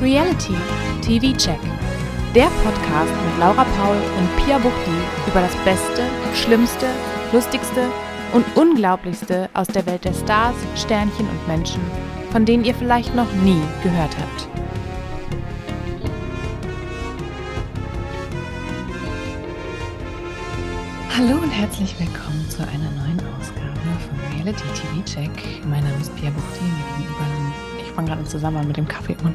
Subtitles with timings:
[0.00, 0.54] Reality
[1.02, 1.60] TV Check.
[2.34, 4.96] Der Podcast mit Laura Paul und Pia Buchti
[5.26, 6.86] über das Beste, Schlimmste,
[7.32, 7.86] Lustigste
[8.32, 11.82] und Unglaublichste aus der Welt der Stars, Sternchen und Menschen,
[12.32, 14.48] von denen ihr vielleicht noch nie gehört habt.
[21.14, 25.66] Hallo und herzlich willkommen zu einer neuen Ausgabe von Reality TV Check.
[25.68, 26.64] Mein Name ist Pia Buchti.
[26.64, 27.26] Mir gegenüber,
[27.84, 29.34] ich fange gerade zusammen mit dem Kaffee an.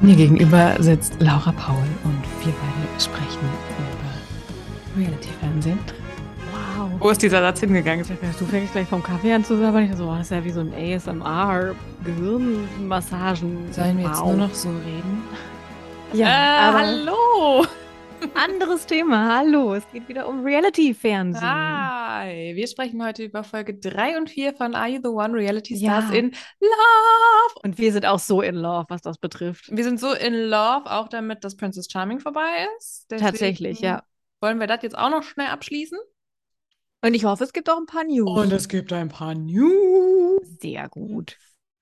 [0.00, 5.78] Mir gegenüber sitzt Laura Paul und wir beide sprechen über Reality-Fernsehen.
[6.78, 6.90] Wow.
[6.98, 8.04] Wo ist dieser Satz hingegangen?
[8.38, 9.84] Du fängst gleich vom Kaffee an zu sabbern.
[9.90, 13.72] Ich so, das ist ja wie so ein ASMR, Gehirnmassagen.
[13.72, 14.26] Sollen wir jetzt Wow.
[14.36, 15.22] nur noch so reden?
[16.12, 17.66] Ja, äh, hallo!
[18.34, 19.36] Anderes Thema.
[19.38, 21.42] Hallo, es geht wieder um Reality-Fernsehen.
[21.44, 22.52] Hi!
[22.54, 26.00] Wir sprechen heute über Folge 3 und 4 von Are You the One Reality Ja.
[26.02, 27.60] Stars in Love.
[27.62, 29.68] Und wir sind auch so in love, was das betrifft.
[29.70, 33.06] Wir sind so in Love, auch damit, dass Princess Charming vorbei ist.
[33.10, 34.02] Deswegen Tatsächlich, ja.
[34.40, 35.98] Wollen wir das jetzt auch noch schnell abschließen?
[37.02, 38.52] Und ich hoffe, es gibt auch ein paar News.
[38.52, 40.40] es gibt ein paar News.
[40.60, 41.36] Sehr gut.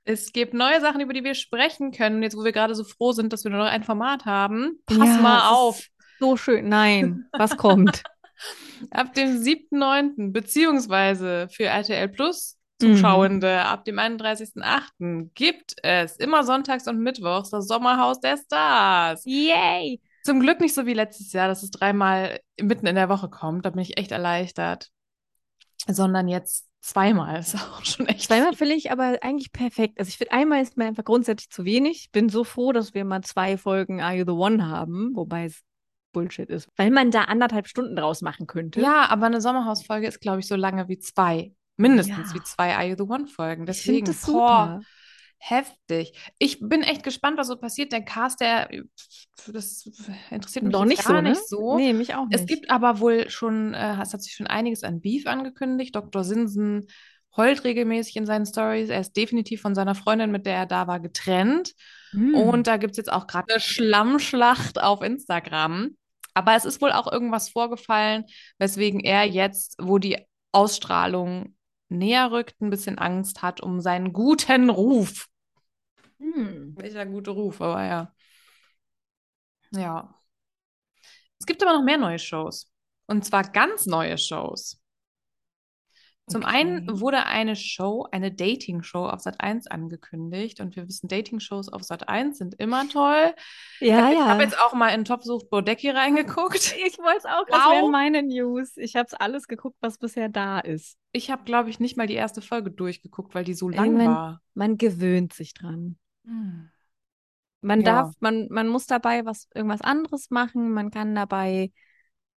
[0.06, 2.23] Es gibt neue Sachen, über die wir sprechen können.
[2.23, 4.78] Jetzt, wo wir gerade so froh sind, dass wir nur noch ein Format haben.
[4.84, 5.89] Pass Ja, mal auf.
[6.19, 6.69] So schön.
[6.69, 8.03] Nein, was kommt?
[8.91, 10.33] Ab dem 7.9.
[10.33, 12.97] beziehungsweise für RTL Plus Mhm.
[12.97, 15.31] Zuschauende ab dem 31.8.
[15.35, 19.23] gibt es immer sonntags und mittwochs das Sommerhaus der Stars.
[19.25, 20.01] Yay!
[20.25, 23.65] Zum Glück nicht so wie letztes Jahr, dass es dreimal mitten in der Woche kommt.
[23.67, 24.91] Da bin ich echt erleichtert.
[25.87, 27.39] Sondern jetzt zweimal.
[27.41, 28.23] Ist auch schon echt.
[28.29, 29.98] Zweimal finde ich aber eigentlich perfekt.
[29.98, 32.05] Also ich finde, einmal ist mir einfach grundsätzlich zu wenig.
[32.05, 35.45] Ich bin so froh, dass wir mal zwei Folgen Are You the One haben, wobei
[35.45, 35.62] es
[36.15, 36.70] Bullshit ist.
[36.77, 38.81] Weil man da anderthalb Stunden draus machen könnte.
[38.81, 41.53] Ja, aber eine Sommerhausfolge ist, glaube ich, so lange wie zwei.
[41.77, 42.34] Mindestens Ja.
[42.34, 43.65] wie zwei Are You the One Folgen.
[43.65, 44.81] ich Deswegen, das boah, super.
[45.39, 46.33] heftig.
[46.39, 47.92] Ich bin echt gespannt, was so passiert.
[47.92, 48.70] Der Cast, der,
[49.53, 49.85] das
[50.30, 51.29] interessiert mich jetzt nicht gar so, ne?
[51.30, 51.77] nicht so.
[51.77, 52.41] Nee, mich auch nicht.
[52.41, 55.95] Es gibt aber wohl schon, äh, es hat sich schon einiges an Beef angekündigt.
[55.95, 56.24] Dr.
[56.24, 56.86] Sinsen
[57.36, 58.89] heult regelmäßig in seinen Stories.
[58.91, 61.73] Er ist definitiv von seiner Freundin, mit der er da war, getrennt.
[62.13, 62.35] Hm.
[62.35, 65.97] Und da gibt es jetzt auch gerade eine Schlammschlacht auf Instagram.
[66.34, 68.24] Aber es ist wohl auch irgendwas vorgefallen,
[68.58, 70.18] weswegen er jetzt, wo die
[70.52, 71.56] Ausstrahlung
[71.89, 75.28] näher rückt, ein bisschen Angst hat um seinen guten Ruf.
[76.18, 76.74] Hm.
[76.77, 78.12] Welcher gute Ruf, aber ja.
[79.70, 80.14] Ja.
[81.39, 82.70] Es gibt aber noch mehr neue Shows.
[83.06, 84.80] Und zwar ganz neue Shows.
[86.27, 86.55] Zum Okay.
[86.57, 90.58] einen wurde eine Show, eine Dating-Show auf Sat1 angekündigt.
[90.61, 93.35] Und wir wissen, Dating-Shows auf Sat1 sind immer toll.
[93.80, 94.27] Ja, ich ja.
[94.29, 96.74] habe jetzt auch mal in Top sucht Bodecki reingeguckt.
[96.86, 98.77] ich wollte es auch, das wären meine News.
[98.79, 100.96] Ich habe es alles geguckt, was bisher da ist.
[101.12, 104.06] Ich habe, glaube ich, nicht mal die erste Folge durchgeguckt, weil die so lang Irgendwann-
[104.14, 104.41] war.
[104.55, 105.98] Man gewöhnt sich dran.
[106.24, 106.70] Hm.
[107.61, 107.85] Man Ja.
[108.02, 110.70] darf, man, man muss dabei was, irgendwas anderes machen.
[110.73, 111.70] Man kann dabei,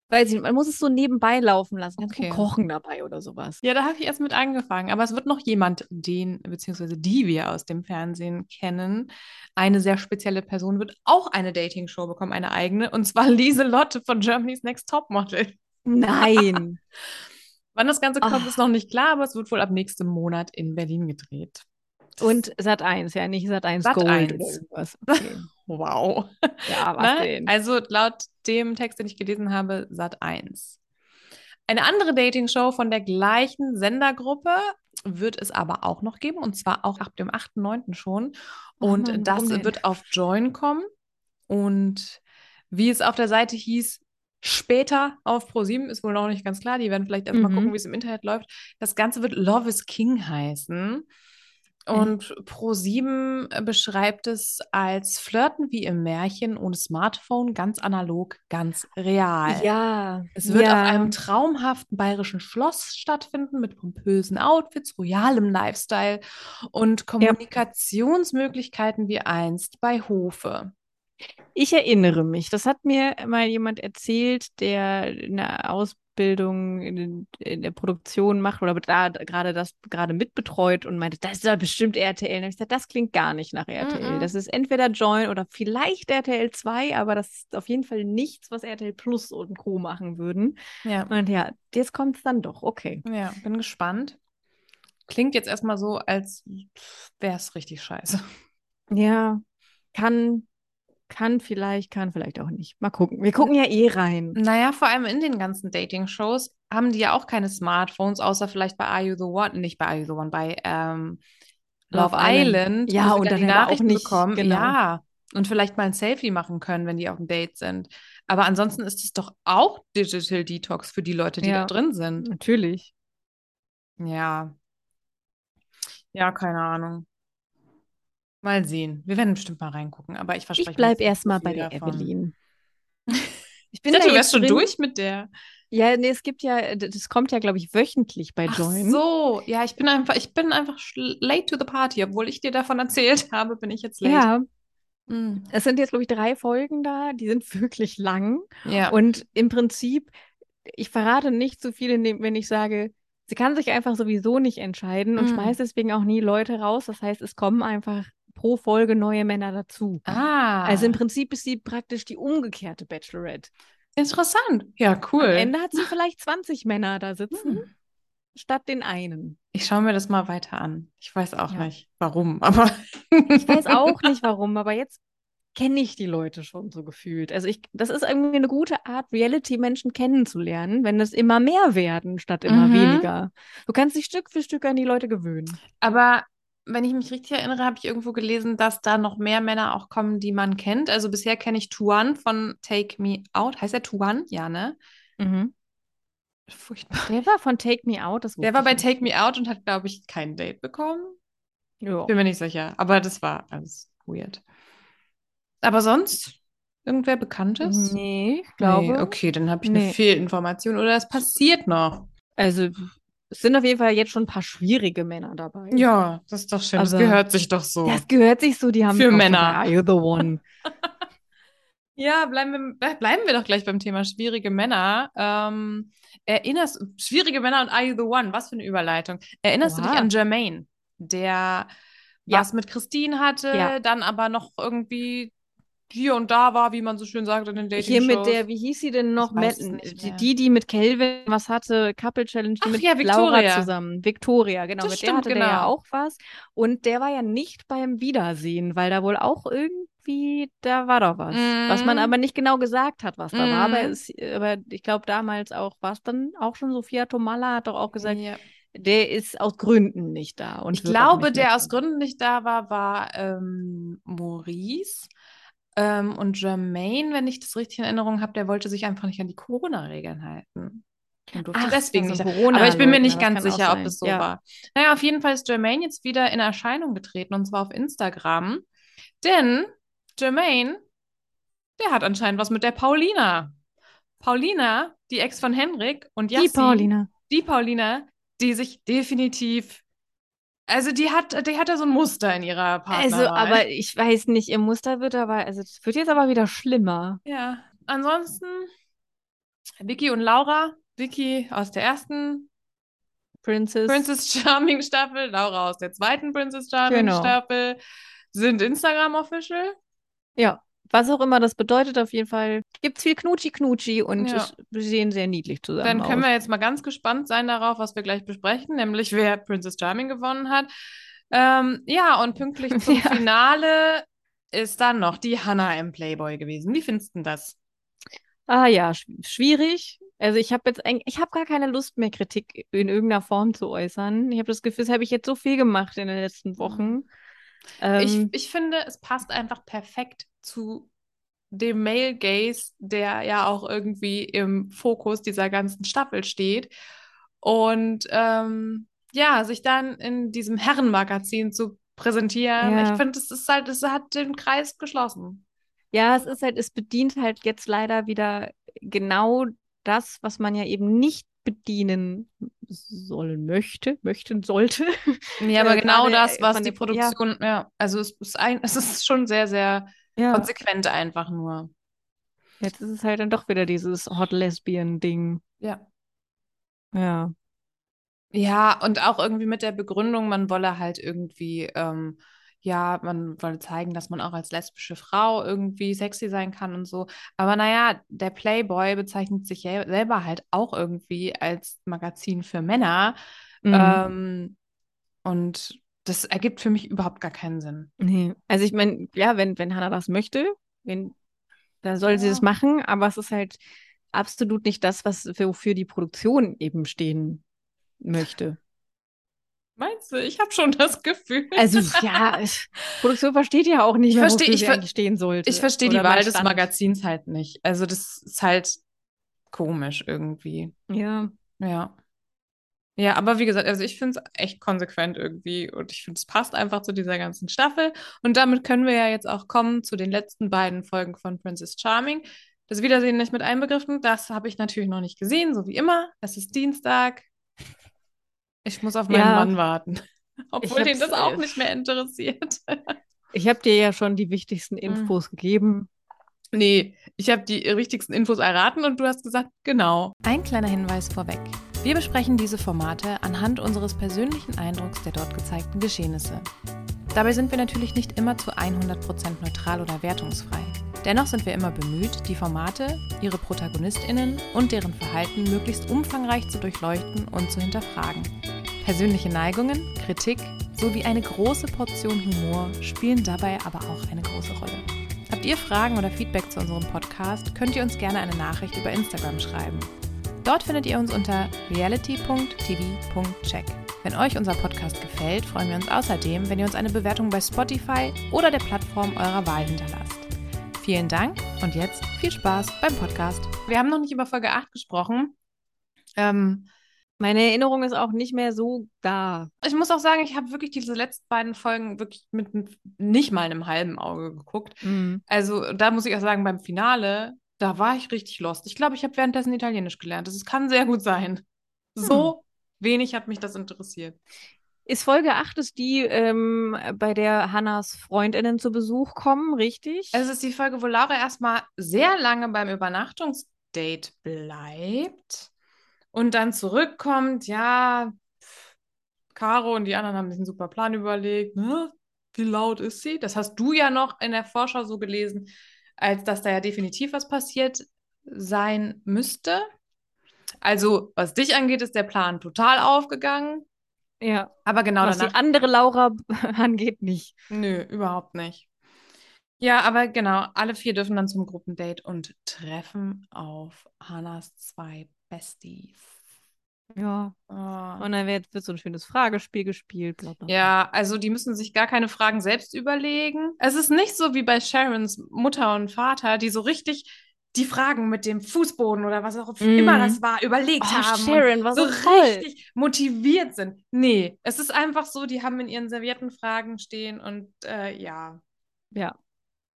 [0.08, 2.00] weiß ich man muss es so nebenbei laufen lassen.
[2.00, 2.28] Ganz Okay.
[2.28, 3.58] kochen dabei oder sowas.
[3.62, 4.90] Ja, da habe ich erst mit angefangen.
[4.90, 9.10] Aber es wird noch jemand, den, beziehungsweise die wir aus dem Fernsehen kennen.
[9.54, 12.90] Eine sehr spezielle Person wird auch eine Dating-Show bekommen, eine eigene.
[12.90, 15.52] Und zwar Lieselotte von Germany's Next Topmodel.
[15.84, 16.78] Nein.
[17.74, 18.46] Wann das Ganze kommt, Ach.
[18.46, 21.60] ist noch nicht klar, aber es wird wohl ab nächstem Monat in Berlin gedreht.
[22.22, 23.94] Und Sat 1, ja, nicht Sat 1 Sat.
[23.94, 24.32] Gold 1.
[24.32, 24.98] oder irgendwas.
[25.08, 25.36] Okay.
[25.66, 26.28] Wow.
[26.69, 27.43] Ja, was Ne?
[27.47, 30.78] Also laut dem Text, den ich gelesen habe, Sat 1.
[31.66, 34.50] Eine andere Dating-Show von der gleichen Sendergruppe
[35.04, 37.94] wird es aber auch noch geben und zwar auch ab dem 8.9.
[37.94, 38.32] schon.
[38.81, 39.65] Oh Und Mann, das denn?
[39.65, 40.82] wird auf Join kommen.
[41.49, 42.21] Und
[42.71, 44.00] wie es auf der Seite hieß,
[44.43, 46.78] später auf ProSieben ist wohl noch nicht ganz klar.
[46.78, 47.56] Die werden vielleicht erstmal Mhm.
[47.56, 48.50] gucken, wie es im Internet läuft.
[48.78, 51.04] Das Ganze wird Love is King heißen.
[51.88, 59.64] Und ProSieben beschreibt es als Flirten wie im Märchen ohne Smartphone, ganz analog, ganz real.
[59.64, 60.24] Ja.
[60.34, 60.72] Es wird ja.
[60.72, 66.18] auf einem traumhaften bayerischen Schloss stattfinden mit pompösen Outfits, royalem Lifestyle
[66.72, 70.72] und Kommunikationsmöglichkeiten wie einst bei Hofe.
[71.54, 77.71] Ich erinnere mich, das hat mir mal jemand erzählt, der eine Ausbildung in, in der
[77.71, 82.39] Produktion macht oder da gerade das gerade mitbetreut und meinte, das ist ja bestimmt RTL.
[82.39, 84.16] Und hab ich gesagt, das klingt gar nicht nach RTL.
[84.16, 84.21] Mhm.
[84.21, 88.51] Das ist entweder Join oder vielleicht RTL 2, aber das ist auf jeden Fall nichts,
[88.51, 89.78] was RTL Plus und Co.
[89.78, 90.59] machen würden.
[90.84, 91.07] Ja.
[91.07, 92.62] Und ja, jetzt kommt es dann doch.
[92.62, 93.03] Okay.
[93.10, 94.19] Ja, bin gespannt.
[95.07, 96.42] Klingt jetzt erstmal so, als
[97.21, 98.21] wäre es richtig scheiße.
[98.91, 99.41] Ja,
[99.95, 100.47] kann,
[101.08, 102.76] kann vielleicht, kann vielleicht auch nicht.
[102.80, 103.22] Mal gucken.
[103.22, 104.32] Wir gucken ja eh rein.
[104.32, 108.76] Naja, vor allem in den ganzen Dating-Shows haben die ja auch keine Smartphones, außer vielleicht
[108.76, 111.20] bei Are You the One, nicht bei Are You the One, bei ähm,
[111.91, 112.92] Love, Love Island, Island.
[112.92, 114.34] Ja, und dann die aber auch Nachrichten nicht, bekommen.
[114.34, 114.54] genau.
[114.56, 115.03] Ja,
[115.34, 117.88] und vielleicht mal ein Selfie machen können, wenn die auf dem Date sind.
[118.26, 121.60] Aber ansonsten ist es doch auch Digital Detox für die Leute, die Ja.
[121.60, 122.28] da drin sind.
[122.28, 122.94] Natürlich.
[123.98, 124.54] Ja.
[126.12, 127.06] Ja, keine Ahnung.
[128.47, 129.03] Mal sehen.
[129.07, 131.95] Wir werden bestimmt mal reingucken, aber ich verspreche Ich bleibe erstmal bei der davon.
[131.95, 132.34] Evelyn.
[133.07, 133.15] Ich
[133.72, 134.51] Ich bin dachte, da du wärst schon drin.
[134.51, 135.28] durch mit der.
[135.69, 138.91] Ja, nee, es gibt ja, das kommt ja, glaube ich, wöchentlich bei Ach Join.
[138.91, 140.77] so, ja, ich bin einfach, ich bin einfach
[141.21, 144.15] late to the party, obwohl ich dir davon erzählt habe, bin ich jetzt late.
[144.15, 144.41] Ja,
[145.09, 145.45] Mm.
[145.53, 148.41] es sind jetzt, glaube ich, drei Folgen da, die sind wirklich lang.
[148.65, 148.89] Ja.
[148.91, 150.10] Und im Prinzip,
[150.65, 151.91] ich verrate nicht so viel,
[152.21, 152.93] wenn ich sage,
[153.27, 155.34] sie kann sich einfach sowieso nicht entscheiden und Mm.
[155.34, 156.87] schmeißt deswegen auch nie Leute raus.
[156.87, 160.03] Das heißt, es kommen einfach pro Folge neue Männer dazu.
[160.06, 163.50] ah, Also im Prinzip ist sie praktisch die umgekehrte Bachelorette.
[163.97, 164.65] interessant.
[164.77, 165.24] Ja, cool.
[165.24, 167.74] Am Ende hat sie vielleicht 20 Männer da sitzen, Hm.
[168.36, 169.38] statt den einen.
[169.53, 170.92] Ich schaue mir das mal weiter an.
[171.00, 171.56] Ich weiß auch Ja.
[171.56, 172.71] nicht, warum, aber
[173.33, 175.00] Ich weiß auch nicht warum, aber jetzt
[175.54, 177.33] kenne ich die Leute schon so gefühlt.
[177.33, 182.18] Also ich, das ist irgendwie eine gute Art, Reality-Menschen kennenzulernen, wenn es immer mehr werden,
[182.18, 182.72] statt immer Mhm.
[182.72, 183.33] weniger.
[183.66, 185.60] Du kannst dich Stück für Stück an die Leute gewöhnen.
[185.80, 186.24] Aber
[186.66, 189.89] wenn ich mich richtig erinnere, habe ich irgendwo gelesen, dass da noch mehr Männer auch
[189.89, 190.91] kommen, die man kennt.
[190.91, 193.63] Also bisher kenne ich Tuan von Take Me Out.
[193.63, 194.24] Heißt er Tuan?
[194.28, 194.77] Ja, ne?
[196.48, 196.98] Furchtbar.
[197.09, 198.84] Der war von Take Me Out, das Der war bei nicht.
[198.84, 201.04] Take Me Out und hat, glaube ich, kein Date bekommen.
[201.78, 202.04] Ja.
[202.04, 202.74] Bin mir nicht sicher.
[202.77, 204.42] Aber das war alles weird.
[205.60, 206.34] Aber sonst?
[206.84, 207.92] Irgendwer Bekanntes?
[207.92, 208.92] Nee, ich glaube.
[208.92, 209.92] Nee, okay, dann habe ich eine Nee.
[209.92, 212.07] Fehlinformation oder es passiert noch.
[212.36, 212.69] Also
[213.30, 215.68] es sind auf jeden Fall jetzt schon ein paar schwierige Männer dabei.
[215.74, 216.80] Ja, das ist doch schön.
[216.80, 217.86] Das Aber- gehört sich doch so.
[217.86, 219.40] Das gehört sich so, die haben Für Männer.
[219.56, 220.40] Are You the One?
[221.98, 222.58] Ja, bleiben wir,
[222.88, 225.10] ble- bleiben wir doch gleich beim Thema schwierige Männer.
[225.16, 225.92] Ähm,
[226.26, 228.32] erinnerst schwierige Männer und Are You the One?
[228.34, 229.18] Was für eine Überleitung.
[229.40, 230.66] Erinnerst du dich an Jermaine,
[230.98, 231.66] der
[232.26, 232.38] Ja.
[232.40, 233.80] was mit Christine hatte, Ja.
[233.80, 235.32] dann aber noch irgendwie
[235.92, 238.48] hier und da war, wie man so schön sagt in den Dating Hier mit der,
[238.48, 239.33] wie hieß sie denn noch?
[239.33, 243.60] Nicht die, die, mit Kelvin was hatte, Couple Challenge, die Ach mit ja, Laura Victoria.
[243.60, 244.04] zusammen.
[244.04, 244.83] Victoria, genau.
[244.83, 245.66] Das mit der stimmt, hatte der ja genau.
[245.68, 246.16] auch was.
[246.54, 251.18] Und der war ja nicht beim Wiedersehen, weil da wohl auch irgendwie, da war doch
[251.18, 251.34] was.
[251.68, 252.03] Was man Mhm.
[252.03, 253.65] aber nicht genau gesagt hat, was da war.
[253.66, 253.92] Aber, Mhm.
[253.92, 257.75] es, aber ich glaube damals auch, war es dann auch schon Sophia Tomalla hat doch
[257.76, 258.37] auch gesagt, Ja.
[258.76, 260.59] der ist aus Gründen nicht da.
[260.59, 265.09] Und Ich glaube, der aus Gründen nicht da war, war ähm, Maurice.
[265.76, 269.20] Ähm, und Jermaine, wenn ich das richtig in Erinnerung habe, der wollte sich einfach nicht
[269.20, 270.84] an die Corona-Regeln halten.
[271.34, 272.20] Und durfte Ach, deswegen nicht.
[272.20, 274.18] da- Aber ich bin mir nicht ganz sicher, ob es so Ja.
[274.18, 274.42] war.
[274.75, 278.61] Naja, auf jeden Fall ist Jermaine jetzt wieder in Erscheinung getreten und zwar auf Instagram.
[279.25, 279.66] Denn
[280.18, 280.78] Jermaine,
[281.84, 283.52] der hat anscheinend was mit der Paulina.
[284.18, 287.08] Paulina, die Ex von Henrik und Die Yassin, Paulina.
[287.30, 288.06] die Paulina,
[288.40, 289.82] die sich definitiv,
[290.66, 293.26] also die hat, die hat da so ein Muster in ihrer Partnerwahl.
[293.26, 296.47] Also, aber ich weiß nicht, ihr Muster wird aber, also es wird jetzt aber wieder
[296.47, 297.21] schlimmer.
[297.25, 298.47] Ja, ansonsten
[299.78, 300.73] Vicky und Laura.
[300.97, 302.49] Vicky aus der ersten
[303.42, 303.87] Princess.
[303.87, 307.21] Princess Charming Staffel, Laura aus der zweiten Princess Charming Genau.
[307.21, 307.76] Staffel
[308.33, 309.75] sind Instagram official.
[310.35, 314.35] Ja, was auch immer das bedeutet, auf jeden Fall gibt's viel Knutschi-Knutschi und Ja.
[314.35, 316.23] es- sehen sehr niedlich zusammen Dann können aus.
[316.23, 320.09] wir jetzt mal ganz gespannt sein darauf, was wir gleich besprechen, nämlich wer Princess Charming
[320.09, 320.66] gewonnen hat.
[321.31, 323.02] Ähm, ja, und pünktlich zum Ja.
[323.02, 324.05] Finale
[324.52, 326.73] ist dann noch die Hannah im Playboy gewesen.
[326.75, 327.59] Wie findest du das?
[328.47, 329.99] Ah ja, sch schwierig.
[330.19, 333.55] Also ich habe jetzt eigentlich, ich habe gar keine Lust mehr, Kritik in irgendeiner Form
[333.55, 334.31] zu äußern.
[334.33, 337.02] Ich habe das Gefühl, das habe ich jetzt so viel gemacht in den letzten Wochen.
[337.97, 340.88] Ich, Ähm, ich finde, es passt einfach perfekt zu
[341.50, 346.73] dem Male Gaze, der ja auch irgendwie im Fokus dieser ganzen Staffel steht.
[347.41, 352.83] Und ähm, ja, sich dann in diesem Herrenmagazin zu präsentieren, Ja.
[352.83, 355.47] ich finde, es ist halt, es hat den Kreis geschlossen.
[355.93, 358.50] Ja, es ist halt, es bedient halt jetzt leider wieder
[358.83, 359.47] genau
[359.85, 362.29] das, was man ja eben nicht bedienen
[362.69, 364.85] sollen möchte, möchten sollte.
[365.38, 369.07] Ja, aber Äh, genau das, was die Produktion, ja, also es ist ein, es ist
[369.07, 371.70] schon sehr, sehr Ja, konsequent einfach nur.
[372.61, 375.40] jetzt ist es halt dann doch wieder dieses Hot Lesbian-Ding.
[375.58, 375.87] Ja.
[376.92, 377.32] Ja.
[378.30, 382.18] Ja, und auch irgendwie mit der Begründung, man wolle halt irgendwie, ähm,
[382.61, 386.85] ja, man wolle zeigen, dass man auch als lesbische Frau irgendwie sexy sein kann und
[386.87, 387.06] so.
[387.37, 393.14] Aber naja, der Playboy bezeichnet sich ja selber halt auch irgendwie als Magazin für Männer.
[393.62, 393.75] Mhm.
[393.75, 394.56] Ähm,
[395.23, 397.91] und das ergibt für mich überhaupt gar keinen Sinn.
[397.99, 398.35] Nee.
[398.49, 400.47] Also ich meine, ja, wenn, wenn Hannah das möchte,
[400.85, 401.15] wenn,
[401.83, 402.33] dann soll sie Ja.
[402.33, 403.57] das machen, aber es ist halt
[404.13, 407.45] absolut nicht das, was für, wofür die Produktion eben stehen
[407.99, 408.59] möchte.
[409.79, 410.17] Meinst du?
[410.17, 411.51] Ich habe schon das Gefühl.
[411.57, 412.41] Also ja,
[413.03, 415.51] Produktion versteht ja auch nicht, ich mehr, versteh, ich, eigentlich stehen sollte.
[415.51, 417.61] Ich verstehe die Wahl des Magazins halt nicht.
[417.63, 418.75] Also das ist halt
[419.51, 420.73] komisch irgendwie.
[420.89, 421.31] Ja.
[421.59, 421.95] Ja.
[422.99, 426.25] Ja, aber wie gesagt, also ich finde es echt konsequent irgendwie und ich finde, es
[426.25, 427.93] passt einfach zu dieser ganzen Staffel.
[428.23, 431.76] Und damit können wir ja jetzt auch kommen zu den letzten beiden Folgen von Princess
[431.79, 432.23] Charming.
[432.69, 436.11] Das Wiedersehen nicht mit einbegriffen, das habe ich natürlich noch nicht gesehen, so wie immer.
[436.21, 437.23] Es ist Dienstag.
[438.65, 439.35] Ich muss auf meinen ja.
[439.35, 440.00] Mann warten.
[440.50, 442.61] Obwohl den das auch nicht mehr interessiert.
[443.33, 444.97] ich habe dir ja schon die wichtigsten hm.
[444.97, 445.37] Infos mhm.
[445.37, 445.88] gegeben.
[446.50, 450.12] Nee, ich habe die wichtigsten Infos erraten und du hast gesagt, genau.
[450.25, 451.41] Ein kleiner Hinweis vorweg.
[451.87, 456.40] Wir besprechen diese Formate anhand unseres persönlichen Eindrucks der dort gezeigten Geschehnisse.
[457.14, 458.97] Dabei sind wir natürlich nicht immer zu 100%
[459.40, 460.59] neutral oder wertungsfrei.
[461.05, 466.59] Dennoch sind wir immer bemüht, die Formate, ihre Protagonistinnen und deren Verhalten möglichst umfangreich zu
[466.59, 468.25] durchleuchten und zu hinterfragen.
[468.85, 470.40] Persönliche Neigungen, Kritik
[470.73, 474.83] sowie eine große Portion Humor spielen dabei aber auch eine große Rolle.
[475.31, 478.90] Habt ihr Fragen oder Feedback zu unserem Podcast, könnt ihr uns gerne eine Nachricht über
[478.90, 479.78] Instagram schreiben.
[480.47, 483.65] Dort findet ihr uns unter reality.tv.check.
[484.05, 487.41] Wenn euch unser Podcast gefällt, freuen wir uns außerdem, wenn ihr uns eine Bewertung bei
[487.41, 490.21] Spotify oder der Plattform eurer Wahl hinterlasst.
[490.83, 493.43] Vielen Dank und jetzt viel Spaß beim Podcast.
[493.67, 495.37] Wir haben noch nicht über Folge 8 gesprochen.
[496.17, 496.69] Ähm,
[497.19, 499.49] meine Erinnerung ist auch nicht mehr so da.
[499.67, 502.50] Ich muss auch sagen, ich habe wirklich diese letzten beiden Folgen wirklich mit
[502.99, 504.75] nicht mal einem halben Auge geguckt.
[504.85, 505.25] Mhm.
[505.26, 508.67] Also da muss ich auch sagen, beim Finale da war ich richtig lost.
[508.67, 510.29] Ich glaube, ich habe währenddessen Italienisch gelernt.
[510.29, 511.41] Das kann sehr gut sein.
[511.95, 512.41] So hm.
[512.81, 514.19] wenig hat mich das interessiert.
[514.85, 520.11] Ist Folge 8 ist die, ähm, bei der Hannas FreundInnen zu Besuch kommen, richtig?
[520.13, 525.51] Es ist die Folge, wo Laura erstmal sehr lange beim Übernachtungsdate bleibt
[526.13, 527.49] und dann zurückkommt.
[527.49, 528.13] Ja,
[529.35, 531.57] Caro und die anderen haben sich einen super Plan überlegt.
[531.57, 531.91] Ne?
[532.35, 533.19] Wie laut ist sie?
[533.19, 535.49] Das hast du ja noch in der Vorschau so gelesen
[535.97, 537.87] als dass da ja definitiv was passiert
[538.25, 539.61] sein müsste.
[540.61, 543.65] Also, was dich angeht, ist der Plan total aufgegangen.
[544.21, 544.50] Ja.
[544.65, 545.33] Aber genau was danach.
[545.33, 546.12] die andere Laura
[546.57, 547.37] angeht, nicht.
[547.49, 548.69] Nö, überhaupt nicht.
[549.59, 556.15] Ja, aber genau, alle vier dürfen dann zum Gruppendate und treffen auf Hannas zwei Besties.
[556.95, 557.35] Ja.
[557.49, 558.05] Oh.
[558.05, 560.19] Und dann wird, wird so ein schönes Fragespiel gespielt.
[560.19, 560.55] Blablabla.
[560.55, 563.52] Ja, also die müssen sich gar keine Fragen selbst überlegen.
[563.59, 567.26] Es ist nicht so wie bei Sharons Mutter und Vater, die so richtig
[567.57, 569.78] die Fragen mit dem Fußboden oder was auch mm.
[569.78, 571.23] immer das war, überlegt oh, haben.
[571.23, 573.83] Sharon war so, so richtig motiviert sind.
[573.90, 578.40] Nee, es ist einfach so, die haben in ihren servierten Fragen stehen und äh, ja.
[578.90, 579.19] Ja.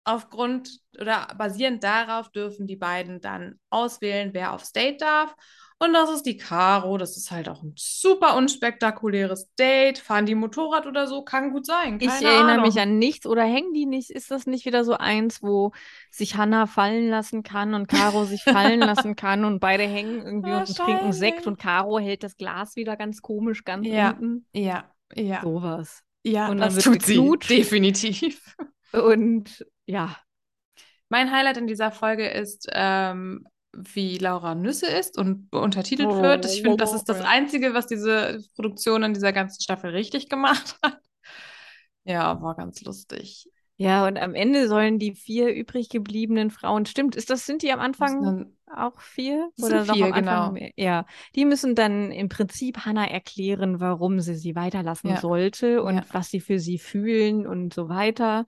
[0.05, 5.35] Aufgrund oder basierend darauf dürfen die beiden dann auswählen, wer aufs Date darf.
[5.79, 6.97] Und das ist die Caro.
[6.97, 9.99] Das ist halt auch ein super unspektakuläres Date.
[9.99, 11.23] Fahren die Motorrad oder so?
[11.23, 11.99] Kann gut sein.
[11.99, 12.67] Keine ich erinnere Ahnung.
[12.67, 13.27] mich an nichts.
[13.27, 14.11] Oder hängen die nicht?
[14.11, 15.73] Ist das nicht wieder so eins, wo
[16.11, 20.53] sich Hanna fallen lassen kann und Caro sich fallen lassen kann und beide hängen irgendwie
[20.53, 24.11] und trinken Sekt und Caro hält das Glas wieder ganz komisch ganz ja.
[24.11, 24.47] unten?
[24.53, 25.43] Ja, ja.
[25.43, 26.03] Sowas.
[26.25, 27.21] Ja, und das tut sie.
[27.49, 28.57] Definitiv.
[28.93, 30.17] Und ja.
[31.09, 33.47] Mein Highlight in dieser Folge ist ähm,
[33.93, 36.45] wie Laura Nüsse ist und untertitelt oh, wird.
[36.47, 40.79] Ich finde, das ist das Einzige, was diese Produktion in dieser ganzen Staffel richtig gemacht
[40.83, 40.99] hat.
[42.05, 43.49] Ja, war ganz lustig.
[43.79, 47.73] Ja, und am Ende sollen die vier übrig gebliebenen Frauen, stimmt, ist das, sind die
[47.73, 49.51] am Anfang auch vier?
[49.61, 50.53] Oder sind vier, genau.
[50.53, 50.71] Mehr?
[50.77, 51.05] Ja,
[51.35, 55.21] die müssen dann im Prinzip Hannah erklären, warum sie sie weiterlassen ja.
[55.21, 56.05] sollte und ja.
[56.11, 58.47] was sie für sie fühlen und so weiter.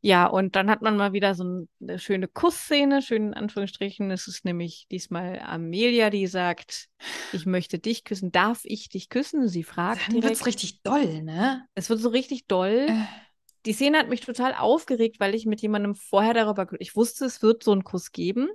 [0.00, 4.10] Ja, und dann hat man mal wieder so eine schöne Kussszene, schön in Anführungsstrichen.
[4.12, 6.88] Es ist nämlich diesmal Amelia, die sagt,
[7.32, 8.30] ich möchte dich küssen.
[8.30, 9.48] Darf ich dich küssen?
[9.48, 10.06] Sie fragt.
[10.08, 11.66] Dann wird es richtig doll, ne?
[11.74, 12.86] Es wird so richtig doll.
[12.88, 13.04] Äh.
[13.66, 17.42] Die Szene hat mich total aufgeregt, weil ich mit jemandem vorher darüber, ich wusste, es
[17.42, 18.48] wird so einen Kuss geben.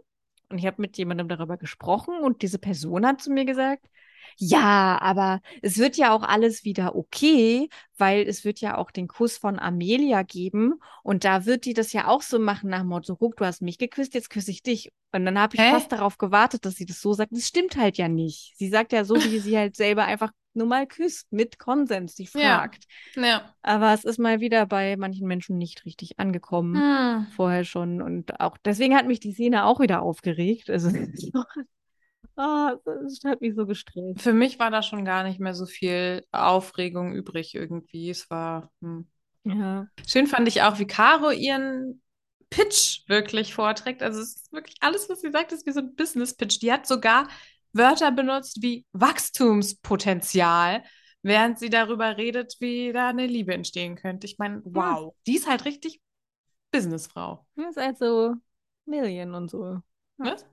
[0.49, 3.87] Und ich habe mit jemandem darüber gesprochen und diese Person hat zu mir gesagt,
[4.37, 9.07] ja, aber es wird ja auch alles wieder okay, weil es wird ja auch den
[9.07, 13.15] Kuss von Amelia geben und da wird die das ja auch so machen nach Motto,
[13.15, 14.91] guck, du hast mich geküsst, jetzt küsse ich dich.
[15.11, 15.71] Und dann habe ich Hä?
[15.71, 17.31] fast darauf gewartet, dass sie das so sagt.
[17.31, 18.53] Das stimmt halt ja nicht.
[18.57, 22.27] Sie sagt ja so, wie sie halt selber einfach nur mal küsst, mit Konsens, die
[22.27, 22.85] fragt.
[23.15, 23.25] Ja.
[23.25, 23.55] ja.
[23.61, 27.27] Aber es ist mal wieder bei manchen Menschen nicht richtig angekommen, hm.
[27.35, 28.01] vorher schon.
[28.01, 30.69] Und auch deswegen hat mich die Szene auch wieder aufgeregt.
[30.69, 30.89] Also
[32.35, 34.21] Ah, das hat mich so gestresst.
[34.21, 38.09] Für mich war da schon gar nicht mehr so viel Aufregung übrig irgendwie.
[38.09, 38.71] Es war.
[38.81, 39.07] Hm.
[39.43, 39.87] Ja.
[40.07, 42.01] Schön fand ich auch, wie Caro ihren
[42.49, 44.01] Pitch wirklich vorträgt.
[44.03, 46.59] Also es ist wirklich alles, was sie sagt, ist wie so ein Business-Pitch.
[46.61, 47.27] Die hat sogar
[47.73, 50.83] Wörter benutzt wie Wachstumspotenzial,
[51.23, 54.27] während sie darüber redet, wie da eine Liebe entstehen könnte.
[54.27, 55.99] Ich meine, wow, die ist halt richtig
[56.71, 57.45] Businessfrau.
[57.55, 58.35] Das ist halt so
[58.85, 59.79] Million und so.
[60.17, 60.45] Was?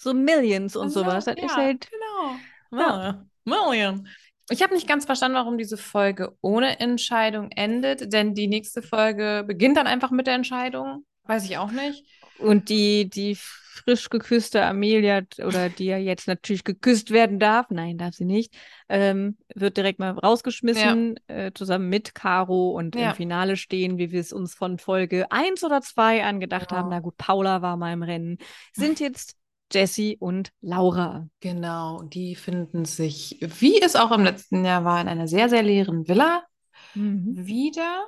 [0.00, 1.26] So Millions und Also, sowas.
[1.26, 1.88] Das ja, ist halt.
[1.90, 2.80] Genau.
[2.82, 3.26] Ja.
[3.44, 4.08] Million.
[4.50, 9.44] Ich habe nicht ganz verstanden, warum diese Folge ohne Entscheidung endet, denn die nächste Folge
[9.46, 11.04] beginnt dann einfach mit der Entscheidung.
[11.24, 12.04] Weiß ich auch nicht.
[12.38, 17.96] Und die, die frisch geküsste Amelia, oder die ja jetzt natürlich geküsst werden darf, nein,
[17.96, 18.52] darf sie nicht,
[18.88, 23.10] ähm, wird direkt mal rausgeschmissen, äh, zusammen mit Caro und Ja.
[23.10, 26.80] im Finale stehen, wie wir es uns von Folge 1 oder 2 angedacht Genau.
[26.80, 26.88] haben.
[26.90, 28.38] Na gut, Paula war mal im Rennen.
[28.72, 29.36] Sind jetzt
[29.72, 31.28] Jessie und Laura.
[31.40, 35.62] Genau, die finden sich, wie es auch im letzten Jahr war, in einer sehr, sehr
[35.62, 36.42] leeren Villa
[36.94, 38.04] wieder.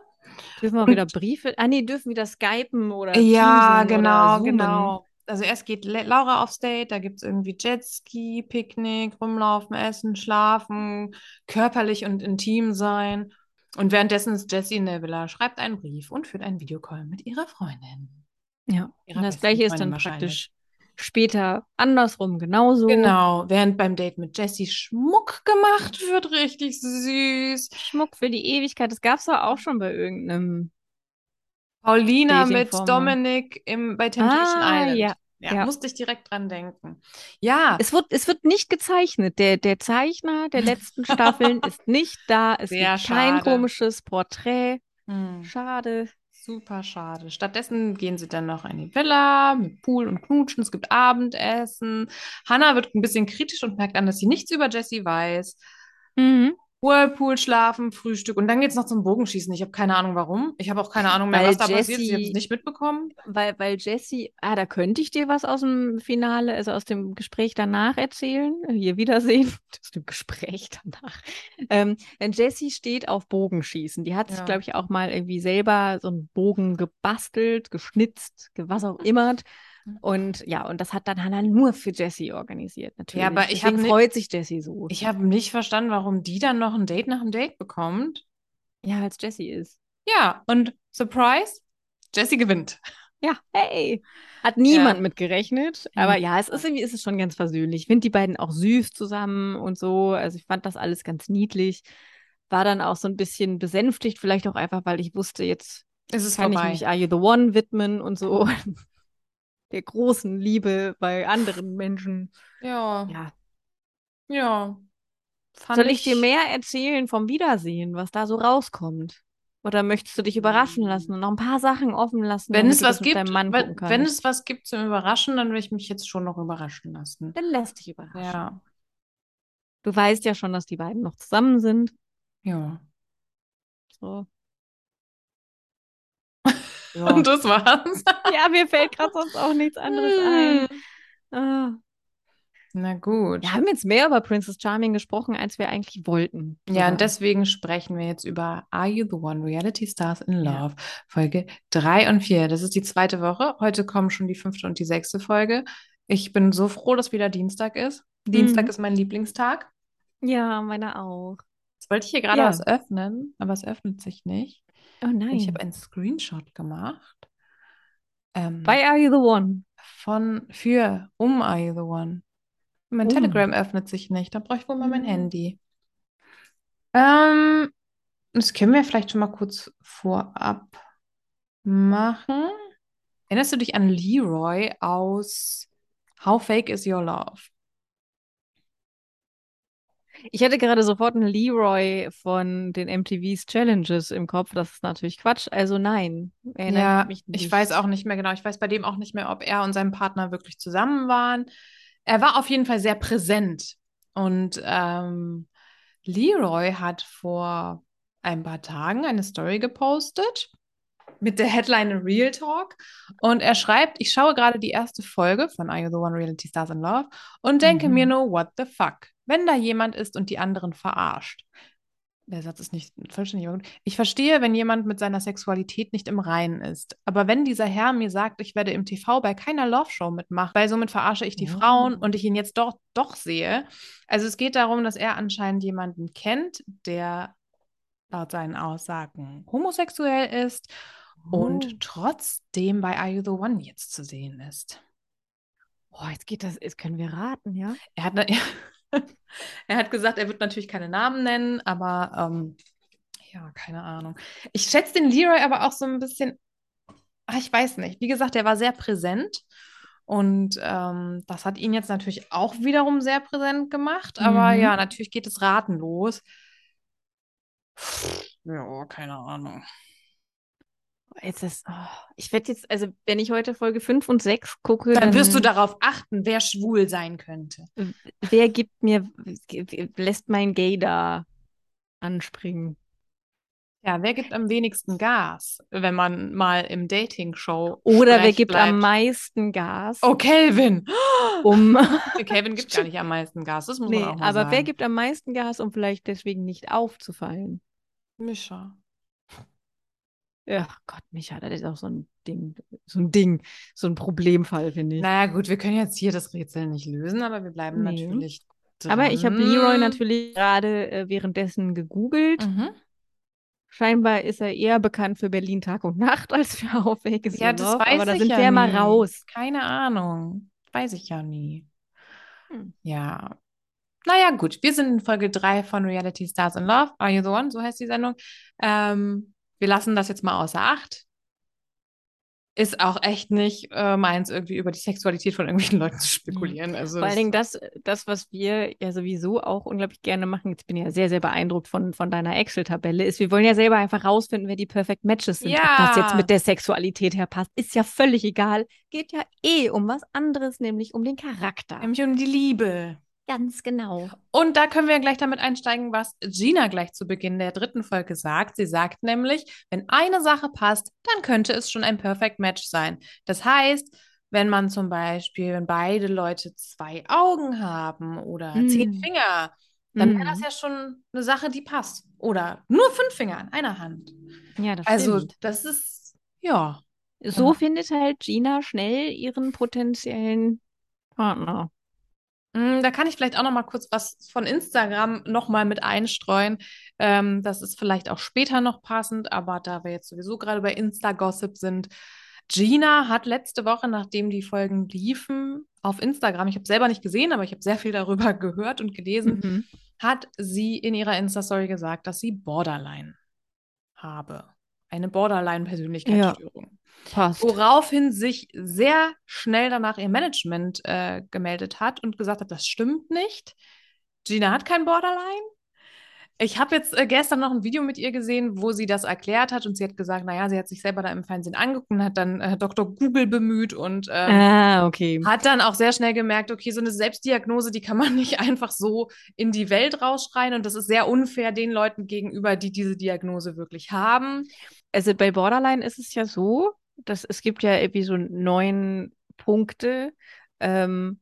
[0.61, 4.45] Dürfen wir auch Und- wieder Briefe, ah nee, dürfen wieder skypen oder Ja, genau, oder
[4.45, 5.07] genau.
[5.27, 11.15] Also erst geht Laura aufs Date, da gibt es irgendwie Jetski, Picknick, rumlaufen, essen, schlafen,
[11.47, 13.33] körperlich und intim sein.
[13.77, 17.25] Und währenddessen ist Jessie in der Villa, schreibt einen Brief und führt einen Videocall mit
[17.25, 18.25] ihrer Freundin.
[18.67, 20.51] Ja, Ihrer und das gleiche ist dann praktisch
[20.97, 22.89] später andersrum genauso.
[22.89, 27.71] Genau, während beim Date mit Jessie Schmuck gemacht wird, richtig süß.
[27.75, 30.71] Schmuck für die Ewigkeit, das gab es doch auch schon bei irgendeinem.
[31.83, 32.73] Paulina mit.
[32.89, 34.99] Dominik im, bei Temptation Ah, Island.
[34.99, 35.65] ja, Ja, ja.
[35.65, 37.03] musste ich direkt dran denken.
[37.41, 39.39] Ja, Es wird, es wird nicht gezeichnet.
[39.39, 42.55] Der, der Zeichner der letzten Staffeln ist nicht da.
[42.55, 44.79] Es Sehr gibt kein komisches Porträt.
[45.07, 46.09] hm, Schade.
[46.45, 47.31] Super schade.
[47.31, 50.63] Stattdessen gehen sie dann noch in die Villa mit Pool und Knutschen.
[50.63, 52.09] Es gibt Abendessen.
[52.49, 55.57] Hannah wird ein bisschen kritisch und merkt an, dass sie nichts über Jessie weiß.
[56.17, 56.55] Mhm.
[56.85, 59.53] Whirlpool, schlafen, Frühstück und dann geht's noch zum Bogenschießen.
[59.55, 60.55] Ich habe keine Ahnung warum.
[60.59, 61.89] Ich habe auch keine Ahnung mehr, Weil was da passiert ist.
[62.01, 63.13] Ich habe es Jessie- nicht mitbekommen.
[63.25, 67.15] Weil, weil Jessie, ah, da könnte ich dir was aus dem Finale, also aus dem
[67.15, 68.53] Gespräch danach erzählen.
[68.69, 69.47] Hier Wiedersehen.
[69.81, 71.21] Aus dem Gespräch danach.
[71.71, 74.05] Ähm, denn Jessie steht auf Bogenschießen.
[74.05, 74.45] Die hat sich, Ja.
[74.45, 79.37] glaube ich, auch mal irgendwie selber so einen Bogen gebastelt, geschnitzt, ge- was auch immer.
[80.01, 83.27] Und ja, und das hat dann Hannah nur für Jessie organisiert, natürlich.
[83.27, 84.87] aber ich Deswegen hab ni- freut sich Jessie so.
[84.91, 88.25] Ich habe nicht verstanden, warum die dann noch ein Date nach dem Date bekommt.
[88.85, 89.79] ja, als Jessie ist.
[90.09, 91.61] Ja, und Surprise,
[92.15, 92.79] Jessie gewinnt.
[93.25, 94.03] Ja, hey.
[94.43, 95.03] Hat niemand Ja.
[95.03, 95.89] mit gerechnet.
[95.95, 97.83] Aber ja, es ist irgendwie ist es schon ganz versöhnlich.
[97.83, 100.11] Ich finde die beiden auch süß zusammen und so.
[100.11, 101.83] Also ich fand das alles ganz niedlich.
[102.51, 106.25] War dann auch so ein bisschen besänftigt, vielleicht auch einfach, weil ich wusste, jetzt Es
[106.25, 106.71] ist kann ich vorbei.
[106.73, 108.49] mich Are You the One widmen und so.
[109.73, 112.31] Der großen Liebe bei anderen Menschen.
[112.61, 113.33] Ja, Ja.
[114.29, 114.77] ja.
[115.75, 119.23] Soll ich dir mehr erzählen vom Wiedersehen, was da so rauskommt?
[119.65, 122.83] Oder möchtest du dich überraschen lassen und noch ein paar Sachen offen lassen, Wenn es
[122.83, 126.25] was gibt, wenn, wenn es was gibt zum Überraschen, dann will ich mich jetzt schon
[126.25, 127.33] noch überraschen lassen.
[127.33, 128.23] Dann lässt dich überraschen.
[128.25, 128.61] Ja,
[129.85, 131.93] Du weißt ja schon, dass die beiden noch zusammen sind.
[132.43, 132.81] ja.
[134.01, 134.27] So.
[136.95, 138.03] Ja, Und das war's.
[138.33, 140.69] ja mir fällt gerade sonst auch nichts anderes ein.
[141.31, 141.73] Ah.
[142.75, 143.43] Na gut.
[143.43, 146.59] Wir haben jetzt mehr über Princess Charming gesprochen, als wir eigentlich wollten.
[146.69, 149.45] Ja, und deswegen sprechen wir jetzt über Are You the One?
[149.45, 150.63] Reality Stars in Ja.
[150.63, 150.77] Love,
[151.07, 152.49] Folge 3 und 4.
[152.49, 153.57] Das ist die zweite Woche.
[153.61, 155.65] Heute kommen schon die fünfte und die sechste Folge.
[156.07, 158.05] Ich bin so froh, dass wieder Dienstag ist.
[158.27, 158.71] Dienstag Mhm.
[158.71, 159.71] ist mein Lieblingstag.
[160.23, 161.37] Ja, meine auch.
[161.79, 162.49] Jetzt wollte ich hier gerade Ja.
[162.49, 164.63] was öffnen, aber es öffnet sich nicht.
[165.05, 165.37] Oh nein.
[165.37, 167.17] ich habe einen Screenshot gemacht.
[168.35, 169.65] Ähm, Bei Are You the One?
[169.77, 172.23] von für um Are You the One.
[172.91, 173.15] Mein Um.
[173.15, 174.35] Telegram öffnet sich nicht.
[174.35, 175.07] Da brauche ich wohl mal mein Mhm.
[175.07, 175.59] Handy.
[176.95, 177.73] Ähm,
[178.33, 180.67] das können wir vielleicht schon mal kurz vorab
[181.65, 182.51] machen.
[183.29, 185.69] Erinnerst du dich an Leroy aus
[186.25, 187.41] How Fake Is Your Love?
[190.31, 194.53] Ich hatte gerade sofort einen Leroy von den MTV's Challenges im Kopf.
[194.55, 195.49] Das ist natürlich Quatsch.
[195.51, 198.33] Also nein, Ja, ich weiß auch nicht mehr genau.
[198.33, 201.47] Ich weiß bei dem auch nicht mehr, ob er und sein Partner wirklich zusammen waren.
[202.05, 203.77] Er war auf jeden Fall sehr präsent.
[204.15, 205.49] Und ähm,
[206.05, 207.85] Leroy hat vor
[208.23, 210.51] ein paar Tagen eine Story gepostet
[211.21, 212.77] mit der Headline Real Talk.
[213.21, 216.49] Und er schreibt, ich schaue gerade die erste Folge von Are You the One Reality
[216.49, 217.09] Stars in Love
[217.41, 217.95] und denke Mhm.
[217.95, 219.12] mir nur, what the fuck?
[219.27, 221.45] Wenn da jemand ist und die anderen verarscht.
[222.27, 223.49] Der Satz ist nicht vollständig.
[223.49, 223.67] aber gut.
[223.85, 226.97] Ich verstehe, wenn jemand mit seiner Sexualität nicht im Reinen ist.
[227.05, 230.69] Aber wenn dieser Herr mir sagt, ich werde im TV bei keiner Love-Show mitmachen, weil
[230.69, 231.59] somit verarsche ich die Oh.
[231.59, 233.67] Frauen und ich ihn jetzt doch, doch sehe.
[234.07, 237.35] Also es geht darum, dass er anscheinend jemanden kennt, der
[238.11, 240.73] laut seinen Aussagen homosexuell ist
[241.31, 241.37] Oh.
[241.39, 244.83] und trotzdem bei Are You the One jetzt zu sehen ist.
[245.91, 247.75] Boah, jetzt geht das, jetzt können wir raten, ja?
[247.97, 248.27] Er hat, ne-
[249.69, 252.57] er hat gesagt, er wird natürlich keine Namen nennen, aber ähm,
[253.33, 254.19] ja, keine Ahnung.
[254.53, 256.39] Ich schätze den Leroy aber auch so ein bisschen,
[257.27, 258.01] ach, ich weiß nicht.
[258.01, 259.39] Wie gesagt, er war sehr präsent.
[260.07, 264.21] Und ähm, das hat ihn jetzt natürlich auch wiederum sehr präsent gemacht.
[264.21, 264.55] Aber Mhm.
[264.55, 266.23] ja, natürlich geht es ratenlos.
[268.45, 269.63] Ja, keine Ahnung.
[271.21, 271.73] Jetzt ist, oh,
[272.17, 275.41] ich werde jetzt, also wenn ich heute Folge 5 und 6 gucke, Dann wirst du
[275.41, 277.65] dann darauf achten, wer schwul sein könnte.
[278.31, 279.09] wer gibt mir,
[279.97, 281.25] lässt mein Gay da
[282.01, 282.77] anspringen?
[283.85, 288.79] Ja, wer gibt am wenigsten Gas, wenn man mal im Dating-Show Oder wer gibt am
[288.79, 288.81] bleibt?
[288.81, 290.87] meisten Gas, Oh, Kelvin!
[291.43, 291.77] um.
[292.25, 294.51] Kelvin gibt gar nicht am meisten Gas, das muss nee, man auch mal aber sagen.
[294.53, 297.61] wer gibt am meisten Gas, um vielleicht deswegen nicht aufzufallen?
[298.19, 298.77] Mischa.
[300.53, 303.43] Ja, Gott, Micha, das ist auch so ein Ding, so ein Ding,
[303.75, 305.03] so ein Problemfall, finde ich.
[305.03, 308.07] Naja, gut, wir können jetzt hier das Rätsel nicht lösen, aber wir bleiben Nee.
[308.07, 308.43] natürlich
[308.87, 309.37] Aber ich habe.
[309.37, 312.47] Leroy natürlich gerade äh, währenddessen gegoogelt.
[312.47, 312.69] Mhm.
[313.71, 317.55] Scheinbar ist er eher bekannt für Berlin Tag und Nacht als für Auf Vegas Ja,
[317.55, 319.25] das weiß aber da ich sind ja wir ja mal raus.
[319.33, 320.51] Keine Ahnung.
[320.73, 321.67] Weiß ich ja nie.
[322.51, 322.75] Hm.
[322.83, 323.39] Ja.
[324.05, 324.59] Naja, gut.
[324.63, 326.93] Wir sind in Folge 3 von Reality Stars in Love.
[326.99, 327.51] Are You the One?
[327.51, 328.15] So heißt die Sendung.
[328.61, 329.32] Ähm,
[329.63, 331.05] wir lassen das jetzt mal außer Acht.
[332.55, 336.75] Ist auch echt nicht äh, meins, irgendwie über die Sexualität von irgendwelchen Leuten zu spekulieren.
[336.75, 340.67] Also Vor allen Dingen das, das, was wir ja sowieso auch unglaublich gerne machen, jetzt
[340.67, 343.77] bin ich ja sehr, sehr beeindruckt von, von deiner Excel-Tabelle, ist, wir wollen ja selber
[343.77, 345.55] einfach rausfinden, wer die Perfect Matches sind.
[345.55, 346.17] Ob das jetzt Ja.
[346.17, 348.67] mit der Sexualität her passt, ist ja völlig egal.
[348.91, 351.79] Geht ja eh um was anderes, nämlich um den Charakter.
[351.79, 352.99] nämlich um die Liebe.
[353.37, 354.11] Ganz genau.
[354.31, 358.15] Und da können wir gleich damit einsteigen, was Gina gleich zu Beginn der dritten Folge
[358.15, 358.57] sagt.
[358.57, 362.99] Sie sagt nämlich, wenn eine Sache passt, dann könnte es schon ein Perfect Match sein.
[363.25, 363.97] Das heißt,
[364.31, 368.69] wenn man zum Beispiel, wenn beide Leute zwei Augen haben oder Mm.
[368.69, 369.53] zehn Finger,
[369.95, 370.45] dann wäre das Mhm.
[370.45, 372.07] ja schon eine Sache, die passt.
[372.19, 374.11] Oder nur fünf Finger an einer Hand.
[374.59, 375.37] Ja, das Also, stimmt.
[375.41, 376.81] das ist, ja.
[377.25, 377.55] So Ja.
[377.55, 380.61] findet halt Gina schnell ihren potenziellen
[381.15, 381.71] Partner.
[382.53, 385.83] Mm, Da kann ich vielleicht auch noch mal kurz was von Instagram noch mal mit
[385.83, 386.59] einstreuen.
[386.99, 390.73] Ähm, das ist vielleicht auch später noch passend, aber da wir jetzt sowieso gerade bei
[390.73, 391.89] Insta-Gossip sind,
[392.49, 397.33] Gina hat letzte Woche, nachdem die Folgen liefen, auf Instagram, ich habe selber nicht gesehen,
[397.33, 399.65] aber ich habe sehr viel darüber gehört und gelesen, Mhm.
[399.99, 403.15] hat sie in ihrer Insta-Story gesagt, dass sie Borderline
[403.97, 404.45] habe.
[404.93, 406.79] Eine Borderline-Persönlichkeitsstörung.
[407.11, 407.43] Passt.
[407.43, 413.11] Woraufhin sich sehr schnell danach ihr Management äh, gemeldet hat und gesagt hat, das stimmt
[413.11, 413.57] nicht.
[414.27, 415.43] Gina hat kein Borderline.
[416.39, 419.53] Ich habe jetzt äh, gestern noch ein Video mit ihr gesehen, wo sie das erklärt
[419.53, 422.03] hat und sie hat gesagt, naja, sie hat sich selber da im Fernsehen angeguckt und
[422.03, 422.95] hat dann äh, Dr.
[422.95, 425.21] Google bemüht und ähm, Ah, okay.
[425.25, 428.71] hat dann auch sehr schnell gemerkt, okay, so eine Selbstdiagnose, die kann man nicht einfach
[428.71, 432.97] so in die Welt rausschreien und das ist sehr unfair den Leuten gegenüber, die diese
[432.97, 434.45] Diagnose wirklich haben.
[434.93, 440.13] Also bei Borderline ist es ja so, dass es gibt ja irgendwie so neun Punkte,
[440.61, 441.21] ähm,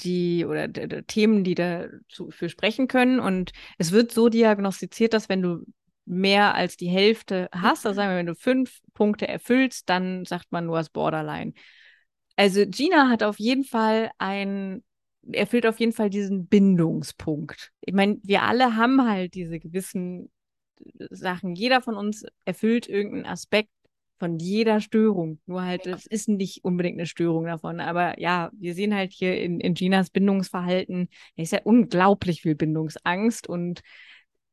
[0.00, 0.70] die oder
[1.06, 3.20] Themen, die dazu für sprechen können.
[3.20, 5.64] Und es wird so diagnostiziert, dass wenn du
[6.04, 10.50] mehr als die Hälfte hast, also sagen wir, wenn du fünf Punkte erfüllst, dann sagt
[10.50, 11.52] man, du hast Borderline.
[12.36, 14.82] Also Gina hat auf jeden Fall ein,
[15.32, 17.72] erfüllt auf jeden Fall diesen Bindungspunkt.
[17.80, 20.30] Ich meine, wir alle haben halt diese gewissen
[21.10, 21.54] Sachen.
[21.54, 23.70] Jeder von uns erfüllt irgendeinen Aspekt
[24.18, 25.38] von jeder Störung.
[25.46, 27.80] Nur halt, es ist nicht unbedingt eine Störung davon.
[27.80, 32.54] Aber ja, wir sehen halt hier in, in Ginas Bindungsverhalten, da ist ja unglaublich viel
[32.54, 33.80] Bindungsangst und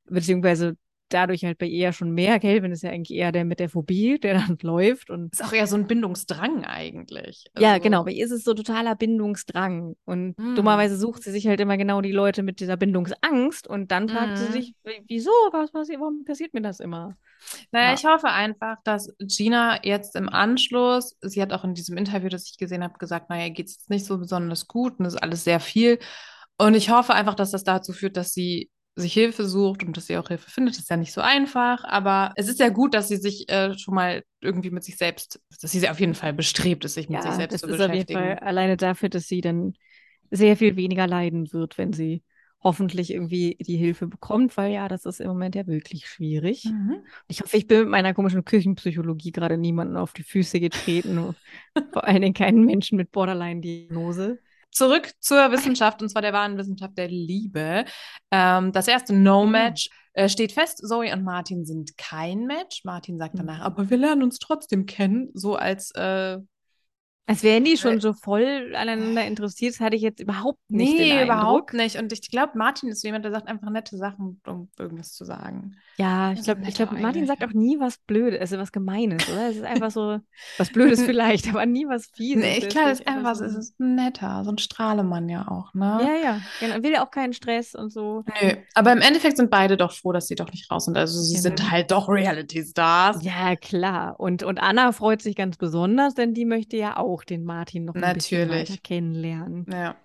[0.06, 0.78] beziehungsweise
[1.10, 2.40] dadurch halt bei ihr ja schon mehr.
[2.40, 5.54] Kelvin ist ja eigentlich eher der mit der Phobie, der dann läuft und Ist auch
[5.54, 7.46] eher so ein Bindungsdrang eigentlich.
[7.58, 8.04] ja, Also- genau.
[8.04, 9.96] Bei ihr ist es so totaler Bindungsdrang.
[10.06, 10.56] Und Hm.
[10.56, 13.68] dummerweise sucht sie sich halt immer genau die Leute mit dieser Bindungsangst.
[13.68, 14.52] Und dann fragt sie Mhm.
[14.52, 14.76] sich,
[15.08, 15.32] wieso?
[15.52, 16.00] Was passiert?
[16.00, 17.16] Warum passiert mir das immer?
[17.72, 17.94] Naja, Ja.
[17.94, 22.50] ich hoffe einfach, dass Gina jetzt im Anschluss, sie hat auch in diesem Interview, das
[22.50, 25.22] ich gesehen habe, gesagt, naja, geht es jetzt nicht so besonders gut und das ist
[25.22, 26.00] alles sehr viel.
[26.58, 30.08] Und ich hoffe einfach, dass das dazu führt, dass sie sich Hilfe sucht und dass
[30.08, 30.78] sie auch Hilfe findet.
[30.78, 33.94] Ist ja nicht so einfach, aber es ist ja gut, dass sie sich äh, schon
[33.96, 37.32] mal irgendwie mit sich selbst, dass sie auf jeden Fall bestrebt ist, sich mit sich
[37.32, 38.12] Ja, selbst das zu ist auf jeden beschäftigen.
[38.12, 39.74] Fall alleine dafür, dass sie dann
[40.32, 42.24] sehr viel weniger leiden wird, wenn sie
[42.64, 46.64] hoffentlich irgendwie die Hilfe bekommt, weil ja, das ist im Moment ja wirklich schwierig.
[46.66, 47.04] Mhm.
[47.28, 51.36] Ich hoffe, ich bin mit meiner komischen Küchenpsychologie gerade niemanden auf die Füße getreten.
[51.94, 54.40] Vor allen Dingen keinen Menschen mit Borderline-Diagnose.
[54.76, 57.86] Zurück zur Wissenschaft, und zwar der wahren Wissenschaft der Liebe.
[58.30, 60.86] Ähm, das erste No-Match äh, steht fest.
[60.86, 62.84] Zoe und Martin sind kein Match.
[62.84, 63.64] Martin sagt danach, Mhm.
[63.64, 66.40] aber wir lernen uns trotzdem kennen, so als äh,
[67.28, 71.24] Als wären die schon so voll aneinander interessiert, das hatte ich jetzt überhaupt nicht Nee,
[71.24, 71.98] überhaupt nicht.
[71.98, 75.26] Und ich glaube, Martin ist so jemand, der sagt einfach nette Sachen, um irgendwas zu
[75.26, 75.76] sagen.
[75.98, 79.50] Ja, ich glaube, ich glaub, Martin sagt auch nie was Blödes, also was Gemeines, oder?
[79.50, 80.20] Es ist einfach so
[80.58, 82.44] was Blödes vielleicht, aber nie was Fieses.
[82.44, 85.74] Nee, ich glaube, wirklich ist einfach, so- es ist netter, so ein Strahlemann ja auch,
[85.74, 86.00] ne?
[86.04, 86.84] Ja, ja, genau.
[86.84, 88.24] Will ja auch keinen Stress und so.
[88.42, 90.98] Nö, aber im Endeffekt sind beide doch froh, dass sie doch nicht raus sind.
[90.98, 91.72] Also sie sind Genau.
[91.72, 93.24] halt doch Reality-Stars.
[93.24, 94.20] Ja, klar.
[94.20, 97.96] Und, und Anna freut sich ganz besonders, denn die möchte ja auch den Martin noch
[97.96, 98.70] ein bisschen Natürlich.
[98.72, 99.66] weiter kennenlernen.
[99.72, 99.96] Ja.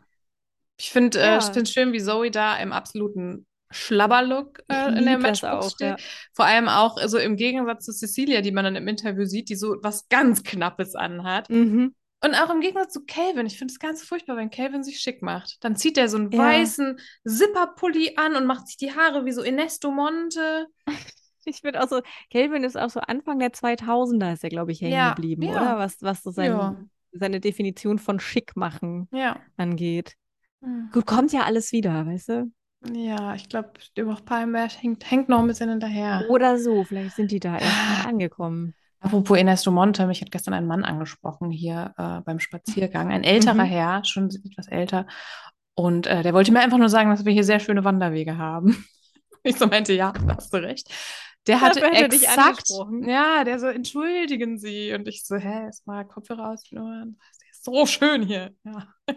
[0.79, 1.41] Ich finde äh, Ja.
[1.41, 5.89] find's schön, wie Zoe da im absoluten Schlabberlook äh, in der Matchbox auch, steht.
[5.91, 5.97] ja.
[6.33, 9.55] Vor allem auch so im Gegensatz zu Cecilia, die man dann im Interview sieht, die
[9.57, 11.49] so was ganz Knappes anhat.
[11.51, 11.95] Mhm.
[12.23, 13.47] Und auch im Gegensatz zu Calvin.
[13.47, 15.57] Ich finde es ganz furchtbar, wenn Calvin sich schick macht.
[15.61, 16.39] Dann zieht er so einen Ja.
[16.39, 20.67] weißen Zipperpulli an und macht sich die Haare wie so Ernesto Monte.
[21.47, 24.83] Ich finde auch so, Kelvin ist auch so Anfang der 2000er ist er, glaube ich,
[24.83, 25.53] hängen Ja, geblieben, ja.
[25.53, 25.79] oder?
[25.79, 26.77] Was, was so sein, Ja.
[27.13, 29.37] Seine Definition von schick machen Ja.
[29.57, 30.15] angeht.
[30.93, 32.53] Gut, kommt ja alles wieder, weißt du?
[32.95, 36.25] Ja, ich glaube, Stewart Palmberg hängt, hängt noch ein bisschen hinterher.
[36.29, 38.75] Oder so, vielleicht sind die da erst angekommen.
[39.01, 43.11] Apropos Ernesto Monte, mich hat gestern ein Mann angesprochen hier äh, beim Spaziergang.
[43.11, 43.69] Ein älterer Mhm.
[43.69, 45.07] Herr, schon etwas älter.
[45.75, 48.85] Und äh, der wollte mir einfach nur sagen, dass wir hier sehr schöne Wanderwege haben.
[49.43, 50.91] Ich so meinte, ja, da hast du recht.
[51.47, 52.71] Der hatte exakt,
[53.03, 54.93] ja, der so, entschuldigen Sie.
[54.93, 56.65] Und ich so, hä, ist mal Kopfhörer aus
[57.61, 58.55] ist so schön hier.
[58.65, 58.89] Ja.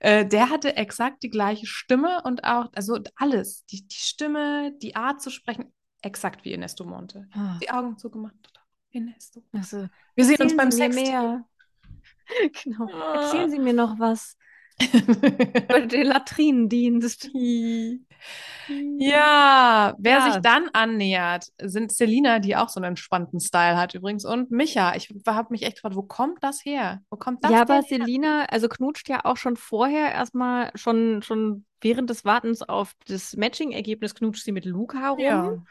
[0.00, 4.94] Äh, der hatte exakt die gleiche Stimme und auch, also alles, die, die Stimme, die
[4.94, 5.72] Art zu sprechen,
[6.02, 7.26] exakt wie Ernesto Monte.
[7.32, 8.34] Ah, Die Augen zugemacht.
[8.92, 9.42] Ernesto.
[9.52, 10.96] Also, Wir sehen uns beim Sex.
[12.62, 12.86] Genau.
[12.92, 13.22] Ah.
[13.22, 14.36] Erzählen Sie mir noch was
[15.68, 17.30] über den Latrinendienst.
[18.98, 20.22] Ja, wer Ja.
[20.22, 24.94] sich dann annähert, sind Selina, die auch so einen entspannten Style hat übrigens, und Micha.
[24.96, 27.00] Ich habe mich echt gefragt, wo kommt das her?
[27.10, 27.82] Wo kommt das Ja, aber her?
[27.82, 33.36] Selina, also knutscht ja auch schon vorher erstmal, schon, schon während des Wartens auf das
[33.36, 35.22] Matching-Ergebnis knutscht sie mit Luca rum.
[35.22, 35.64] Ja.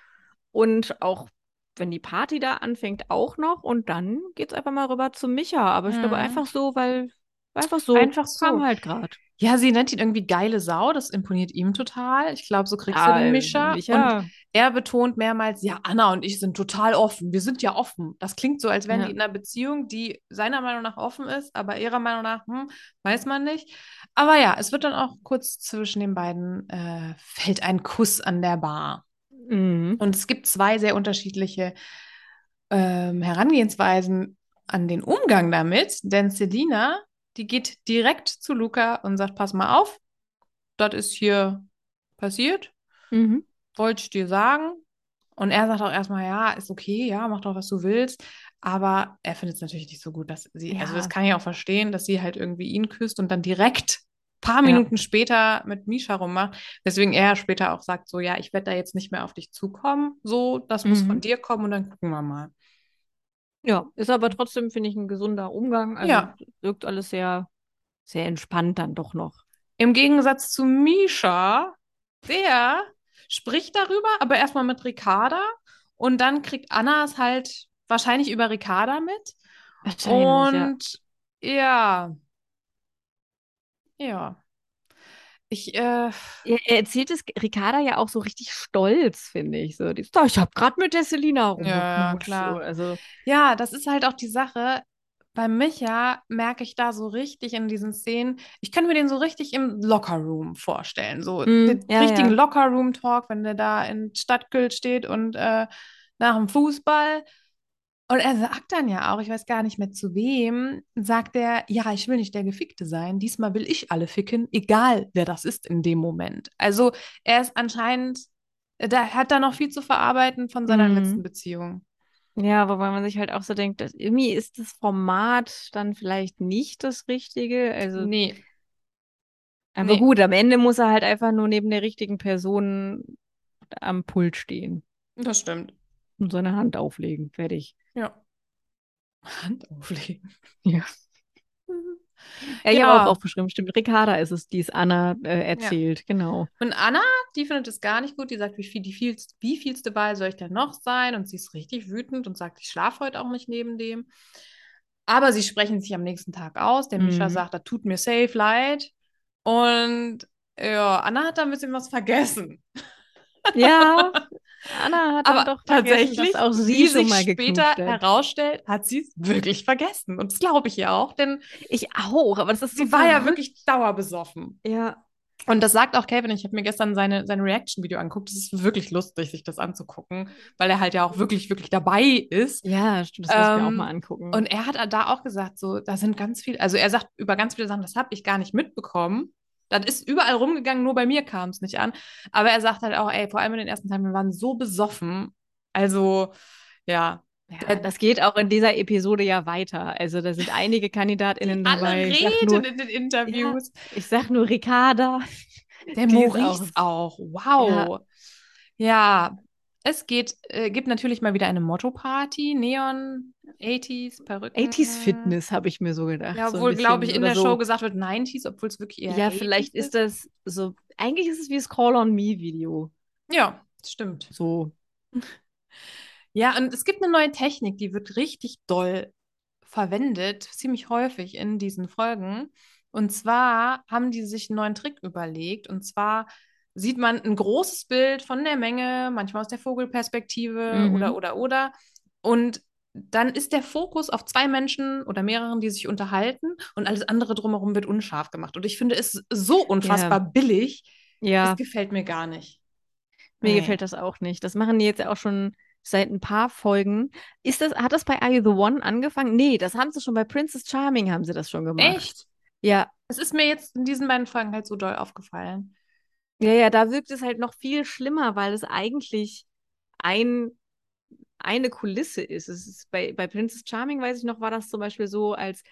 [0.52, 1.30] Und auch
[1.76, 3.64] wenn die Party da anfängt, auch noch.
[3.64, 5.64] Und dann geht's einfach mal rüber zu Micha.
[5.66, 6.18] Aber ich glaube Mhm.
[6.18, 7.10] einfach so, weil
[7.58, 8.46] einfach so Einfach so.
[8.46, 9.10] kam halt gerade.
[9.40, 12.34] Ja, sie nennt ihn irgendwie geile Sau, das imponiert ihm total.
[12.34, 13.70] Ich glaube, so kriegst du den Mischa.
[13.70, 14.26] Und Micha.
[14.52, 17.32] er betont mehrmals, ja, Anna und ich sind total offen.
[17.32, 18.16] Wir sind ja offen.
[18.18, 19.06] Das klingt so, als wären Ja.
[19.06, 22.68] die in einer Beziehung, die seiner Meinung nach offen ist, aber ihrer Meinung nach, hm,
[23.04, 23.70] weiß man nicht.
[24.16, 28.42] Aber ja, es wird dann auch kurz zwischen den beiden, äh, fällt ein Kuss an
[28.42, 29.06] der Bar.
[29.50, 29.98] Mhm.
[30.00, 31.76] Und es gibt zwei sehr unterschiedliche
[32.72, 37.00] ähm, Herangehensweisen an den Umgang damit, denn Selina,
[37.38, 40.00] die geht direkt zu Luca und sagt, pass mal auf,
[40.78, 41.64] das ist hier
[42.18, 42.74] passiert,
[43.12, 43.44] Mhm.
[43.76, 44.74] wollte ich dir sagen.
[45.36, 48.24] Und er sagt auch erstmal, ja, ist okay, ja, mach doch, was du willst.
[48.60, 51.00] Aber er findet es natürlich nicht so gut, dass sie, also Ja.
[51.00, 54.00] das kann ich auch verstehen, dass sie halt irgendwie ihn küsst und dann direkt
[54.42, 54.64] paar Ja.
[54.64, 56.58] Minuten später mit Misha rummacht.
[56.86, 59.52] Deswegen er später auch sagt, so, ja, ich werde da jetzt nicht mehr auf dich
[59.52, 60.20] zukommen.
[60.24, 61.08] So, das muss Mhm.
[61.08, 62.50] von dir kommen und dann gucken wir mal.
[63.68, 65.98] Ja, ist aber trotzdem, finde ich, ein gesunder Umgang.
[65.98, 66.36] Also Ja.
[66.62, 67.50] wirkt alles sehr,
[68.06, 69.44] sehr entspannt dann doch noch.
[69.78, 71.76] Im Gegensatz zu Misha,
[72.28, 72.82] der
[73.28, 75.42] spricht darüber, aber erstmal mit Ricarda
[75.98, 79.34] und dann kriegt Anna es halt wahrscheinlich über Ricarda mit.
[79.84, 80.68] Wahrscheinlich, ja.
[80.68, 81.02] Und
[81.42, 82.16] ja.
[83.98, 84.44] Ja.
[85.50, 86.12] Ich, äh,
[86.44, 89.76] Er, er erzählt es Ricarda ja auch so richtig stolz, finde ich.
[89.78, 92.18] So, die, ist, "Da, ich habe gerade mit der Selina Ja, rumgeknutscht.
[92.18, 92.56] klar.
[92.56, 94.84] So, also, ja, das ist halt auch die Sache.
[95.34, 99.18] Bei Micha merke ich da so richtig in diesen Szenen, ich könnte mir den so
[99.18, 101.24] richtig im Lockerroom vorstellen.
[101.24, 102.32] So Mm, den ja, richtigen ja.
[102.32, 105.68] Lockerroom-Talk, wenn der da in Stadtgült steht und äh,
[106.20, 107.24] nach dem Fußball.
[108.10, 111.66] Und er sagt dann ja auch, ich weiß gar nicht mehr zu wem, sagt er,
[111.68, 113.20] ja, ich will nicht der Gefickte sein.
[113.20, 116.50] Diesmal will ich alle ficken, egal wer das ist in dem Moment.
[116.58, 116.94] Also
[117.26, 118.20] er ist anscheinend,
[118.78, 120.96] da hat da noch viel zu verarbeiten von seiner Mhm.
[120.96, 121.84] letzten Beziehung.
[122.36, 126.40] ja, wobei man sich halt auch so denkt, dass irgendwie ist das Format dann vielleicht
[126.40, 127.74] nicht das Richtige.
[127.74, 128.36] Also, Nee.
[129.74, 130.00] aber nee.
[130.00, 133.04] gut, am Ende muss er halt einfach nur neben der richtigen Person
[133.82, 134.84] am Pult stehen
[135.16, 135.74] Das stimmt.
[136.20, 137.32] und seine Hand auflegen.
[137.32, 137.76] Fertig.
[137.98, 138.24] Ja.
[139.24, 140.32] Hand auflegen.
[140.64, 140.84] Ja.
[142.64, 142.88] Ja, ich Ja.
[142.88, 143.76] habe auch aufgeschrieben, stimmt.
[143.76, 146.48] Ricarda ist es, die es Anna äh, erzählt, genau.
[146.60, 147.02] Und Anna,
[147.36, 148.32] die findet es gar nicht gut.
[148.32, 151.16] Die sagt, wie viel, die vielst, wie vielste Wahl soll ich denn noch sein?
[151.16, 154.08] Und sie ist richtig wütend und sagt, ich schlafe heute auch nicht neben dem.
[155.06, 156.90] Aber sie sprechen sich am nächsten Tag aus.
[156.90, 157.34] Der Mischa Mhm.
[157.34, 158.90] sagt, das tut mir safe leid.
[159.44, 160.28] Und
[160.60, 162.62] ja, Anna hat da ein bisschen was vergessen.
[163.56, 164.12] Ja,
[164.86, 167.78] Anna hat Aber doch tatsächlich, dass auch wie sie schon sich mal später hat.
[167.78, 170.20] herausstellt, hat sie es wirklich vergessen.
[170.20, 173.06] Und das glaube ich ihr auch, denn Ich auch, aber das ist so sie war
[173.06, 174.60] ja wirklich dauerbesoffen.
[174.66, 174.98] Ja.
[175.46, 176.32] Und das sagt auch Kevin.
[176.32, 178.30] Ich habe mir gestern seine, sein Reaction-Video angeguckt.
[178.30, 182.04] Es ist wirklich lustig, sich das anzugucken, weil er halt ja auch wirklich, wirklich dabei
[182.04, 182.66] ist.
[182.66, 184.34] Ja, stimmt, das muss ich mir auch Ähm, mal angucken.
[184.36, 187.36] Und er hat da auch gesagt, so, da sind ganz viele, also er sagt über
[187.36, 189.34] ganz viele Sachen, das habe ich gar nicht mitbekommen.
[189.70, 191.94] Das ist überall rumgegangen, nur bei mir kam es nicht an.
[192.32, 194.56] Aber er sagt halt auch, ey, vor allem in den ersten Tagen, wir waren so
[194.56, 195.34] besoffen.
[195.74, 196.34] Also,
[196.86, 197.24] ja.
[197.50, 200.00] ja, das geht auch in dieser Episode ja weiter.
[200.00, 202.12] Also da sind einige KandidatInnen Alle dabei.
[202.12, 203.72] Sag reden nur, in den Interviews.
[203.96, 205.20] ich sag nur Ricarda.
[205.96, 207.18] Der Die Maurice auch.
[207.20, 208.02] Wow.
[208.78, 209.38] Ja.
[209.90, 214.60] Es geht, äh, gibt natürlich mal wieder eine Motto-Party, Neon, 80s, Perücken.
[214.60, 216.36] 80s Fitness, habe ich mir so gedacht.
[216.36, 217.44] Ja, so obwohl, glaube ich, in der so.
[217.44, 220.76] Show gesagt wird 90s, obwohl es wirklich eher Ja, 80s vielleicht ist das so.
[220.98, 222.92] Eigentlich ist es wie das Call on Me Video.
[223.32, 224.28] Ja, stimmt.
[224.30, 224.74] So.
[226.34, 229.12] Ja, und es gibt eine neue Technik, die wird richtig doll
[229.64, 232.52] verwendet, ziemlich häufig in diesen Folgen.
[232.92, 235.68] Und zwar haben die sich einen neuen Trick überlegt.
[235.68, 236.28] Und zwar
[236.80, 240.96] sieht man ein großes Bild von der Menge, manchmal aus der Vogelperspektive Mhm.
[240.96, 241.72] oder, oder, oder.
[242.22, 242.62] Und
[242.94, 247.36] dann ist der Fokus auf zwei Menschen oder mehreren, die sich unterhalten und alles andere
[247.36, 248.56] drumherum wird unscharf gemacht.
[248.58, 250.84] Und ich finde es so unfassbar billig.
[251.20, 252.60] Ja, Das gefällt mir gar nicht.
[253.42, 253.60] mir Nee.
[253.60, 254.44] gefällt das auch nicht.
[254.44, 257.12] Das machen die jetzt auch schon seit ein paar Folgen.
[257.44, 259.36] Ist das, hat das bei Are You the One angefangen?
[259.36, 261.96] Nee, das haben sie schon bei Princess Charming haben sie das schon gemacht.
[261.98, 262.26] Echt?
[262.62, 262.88] Ja.
[263.08, 265.76] Es ist mir jetzt in diesen beiden Folgen halt so doll aufgefallen.
[266.40, 269.46] Ja, ja, da wirkt es halt noch viel schlimmer, weil es eigentlich
[270.00, 270.52] ein,
[271.40, 272.50] eine Kulisse ist.
[272.50, 275.64] Es ist bei, bei Princess Charming, weiß ich noch, war das zum Beispiel so, als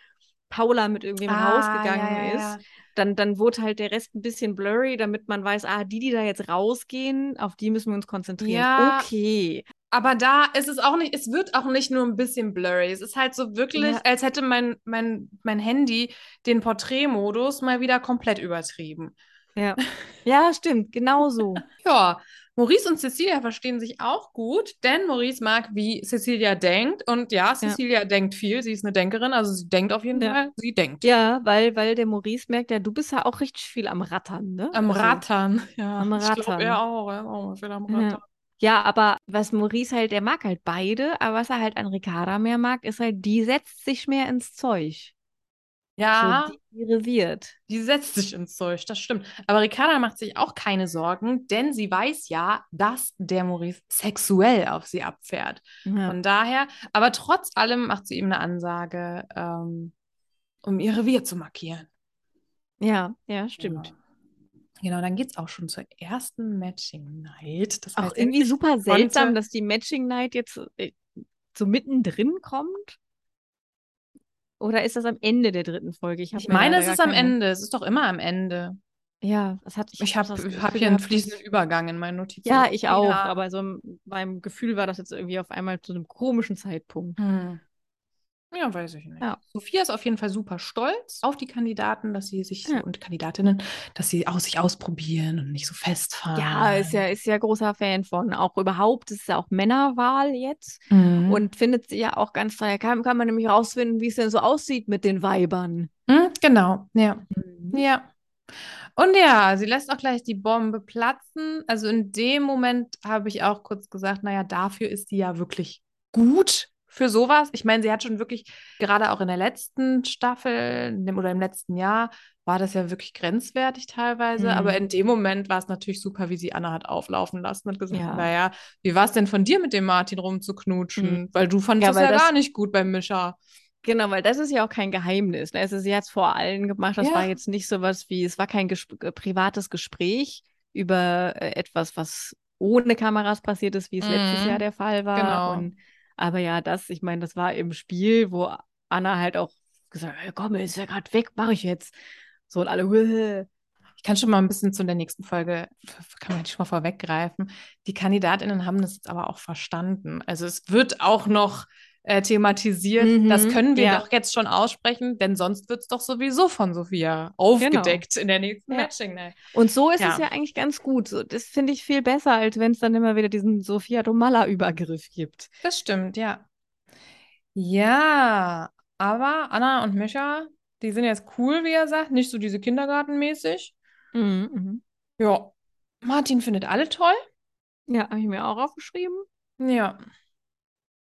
[0.49, 2.59] Paula mit irgendwem Ah, rausgegangen ja, ja, ist, ja.
[2.95, 6.11] dann, dann wurde halt der Rest ein bisschen blurry, damit man weiß, ah, die, die
[6.11, 8.61] da jetzt rausgehen, auf die müssen wir uns konzentrieren.
[8.61, 8.99] Ja.
[9.01, 9.63] Okay.
[9.89, 12.91] Aber da ist es auch nicht, es wird auch nicht nur ein bisschen blurry.
[12.91, 16.13] Es ist halt so wirklich, als hätte mein, mein, mein Handy
[16.45, 19.15] den Porträtmodus mal wieder komplett übertrieben.
[19.57, 19.75] Ja.
[20.23, 21.55] Ja, stimmt, genau so.
[21.85, 22.19] Ja,
[22.57, 27.03] Maurice und Cecilia verstehen sich auch gut, denn Maurice mag, wie Cecilia denkt.
[27.09, 28.63] Und ja, Cecilia denkt viel.
[28.63, 30.33] Sie ist eine Denkerin, also sie denkt auf jeden Ja.
[30.33, 30.51] Fall.
[30.55, 31.03] Sie denkt.
[31.03, 34.55] Ja, weil, weil der Maurice merkt ja, du bist ja auch richtig viel am Rattern,
[34.55, 34.69] ne?
[34.73, 35.61] Am Also- Rattern.
[35.75, 36.61] Ja, Am ich glaube, Rattern.
[36.61, 37.11] er auch.
[37.11, 37.97] Er auch viel am Ja.
[37.99, 38.21] Rattern.
[38.61, 42.39] Ja, aber was Maurice halt, der mag halt beide, aber was er halt an Ricarda
[42.39, 45.11] mehr mag, ist halt, die setzt sich mehr ins Zeug.
[45.97, 47.53] Ja, So, die reviert.
[47.69, 49.25] Die setzt sich ins Zeug, das stimmt.
[49.47, 54.67] Aber Ricarda macht sich auch keine Sorgen, denn sie weiß ja, dass der Maurice sexuell
[54.67, 55.61] auf sie abfährt.
[55.85, 56.07] Ja.
[56.07, 59.93] Von daher, aber trotz allem macht sie ihm eine Ansage, ähm,
[60.63, 61.87] um ihr Revier zu markieren.
[62.79, 63.85] ja, ja, stimmt.
[63.85, 63.95] Genau,
[64.81, 67.85] genau dann geht es auch schon zur ersten Matching Night.
[67.85, 70.91] Das Auch irgendwie super seltsam, dass die Matching Night jetzt äh,
[71.57, 72.99] so mittendrin kommt.
[74.65, 76.23] Oder ist das am Ende der dritten Folge?
[76.23, 77.43] Ich, Ich meine, es ist am keine- End.
[77.43, 78.75] Es ist doch immer am Ende.
[79.21, 82.47] Ja, das hat Ich hab habe hab hier einen fließenden Übergang in meinen Notizen.
[82.47, 83.09] Ja, ich auch.
[83.09, 83.23] Ja.
[83.25, 83.61] Aber so
[84.05, 87.19] beim Gefühl war das jetzt irgendwie auf einmal zu einem komischen Zeitpunkt.
[87.19, 87.59] Hm.
[88.57, 89.21] Ja, weiß ich nicht.
[89.21, 89.37] Ja.
[89.53, 92.81] Sophia ist auf jeden Fall super stolz auf die Kandidaten, dass sie sich Ja.
[92.81, 93.61] und Kandidatinnen,
[93.93, 96.39] dass sie aus sich ausprobieren und nicht so festfahren.
[96.39, 98.33] Ja, ist ja, ist ja großer Fan von.
[98.33, 100.81] Auch überhaupt ist ja auch Männerwahl jetzt.
[100.89, 101.31] Mhm.
[101.31, 102.69] Und findet sie ja auch ganz toll.
[102.69, 105.89] Da kann, kann man nämlich rausfinden, wie es denn so aussieht mit den Weibern.
[106.07, 107.15] Mhm, genau, ja.
[107.35, 107.77] Mhm.
[107.77, 108.03] Ja.
[108.95, 111.63] Und ja, sie lässt auch gleich die Bombe platzen.
[111.67, 115.81] Also in dem Moment habe ich auch kurz gesagt, naja, dafür ist sie ja wirklich
[116.13, 117.49] gut für sowas.
[117.51, 118.45] Ich meine, sie hat schon wirklich,
[118.79, 122.09] gerade auch in der letzten Staffel oder im letzten Jahr,
[122.45, 124.45] war das ja wirklich grenzwertig teilweise.
[124.45, 124.53] Mhm.
[124.53, 127.79] Aber in dem Moment war es natürlich super, wie sie Anna hat auflaufen lassen und
[127.79, 128.15] gesagt, Ja.
[128.15, 128.51] naja,
[128.83, 131.21] wie war es denn von dir mit dem Martin rumzuknutschen?
[131.23, 131.29] Mhm.
[131.33, 133.35] Weil du fandest Ja, weil ja das- gar nicht gut beim Mischer.
[133.81, 135.53] Genau, weil das ist ja auch kein Geheimnis.
[135.53, 135.59] Ne?
[135.59, 136.97] Also sie hat es vor allen gemacht.
[136.97, 137.13] Das Ja.
[137.13, 140.41] war jetzt nicht sowas wie, es war kein gesp äh, privates Gespräch
[140.73, 144.49] über äh, etwas, was ohne Kameras passiert ist, wie es letztes Mhm.
[144.49, 145.19] Jahr der Fall war.
[145.19, 145.53] Genau.
[145.53, 145.77] Und,
[146.15, 148.53] aber ja, das, ich meine, das war im Spiel, wo
[148.89, 149.51] Anna halt auch
[149.89, 151.93] gesagt hat, komm, ist ja gerade weg, mache ich jetzt.
[152.47, 153.45] So und alle, "Wäh."
[153.97, 155.67] Ich kann schon mal ein bisschen zu der nächsten Folge,
[156.19, 157.49] kann man schon mal vorweggreifen.
[157.87, 160.21] Die KandidatInnen haben das jetzt aber auch verstanden.
[160.27, 161.65] Also es wird auch noch
[162.07, 163.05] äh, thematisiert.
[163.05, 163.99] Mhm, das können wir ja.
[163.99, 168.39] doch jetzt schon aussprechen, denn sonst wird es doch sowieso von Sophia aufgedeckt in der
[168.39, 168.79] nächsten Genau.
[168.79, 168.85] Ja.
[168.85, 169.33] Matching Night.
[169.53, 170.13] Und so ist Ja.
[170.13, 171.11] es ja eigentlich ganz gut.
[171.29, 175.49] Das finde ich viel besser, als wenn es dann immer wieder diesen Sophia Domalla-Übergriff gibt.
[175.63, 176.45] Das stimmt, ja.
[177.53, 180.45] Ja, aber Anna und Mischa,
[180.81, 183.73] die sind jetzt cool, wie er sagt, nicht so diese Kindergartenmäßig.
[184.13, 184.83] Mhm, mhm.
[185.17, 185.51] Ja,
[186.01, 187.13] Martin findet alle toll.
[187.87, 189.15] Ja, habe ich mir auch aufgeschrieben.
[189.57, 189.97] Ja.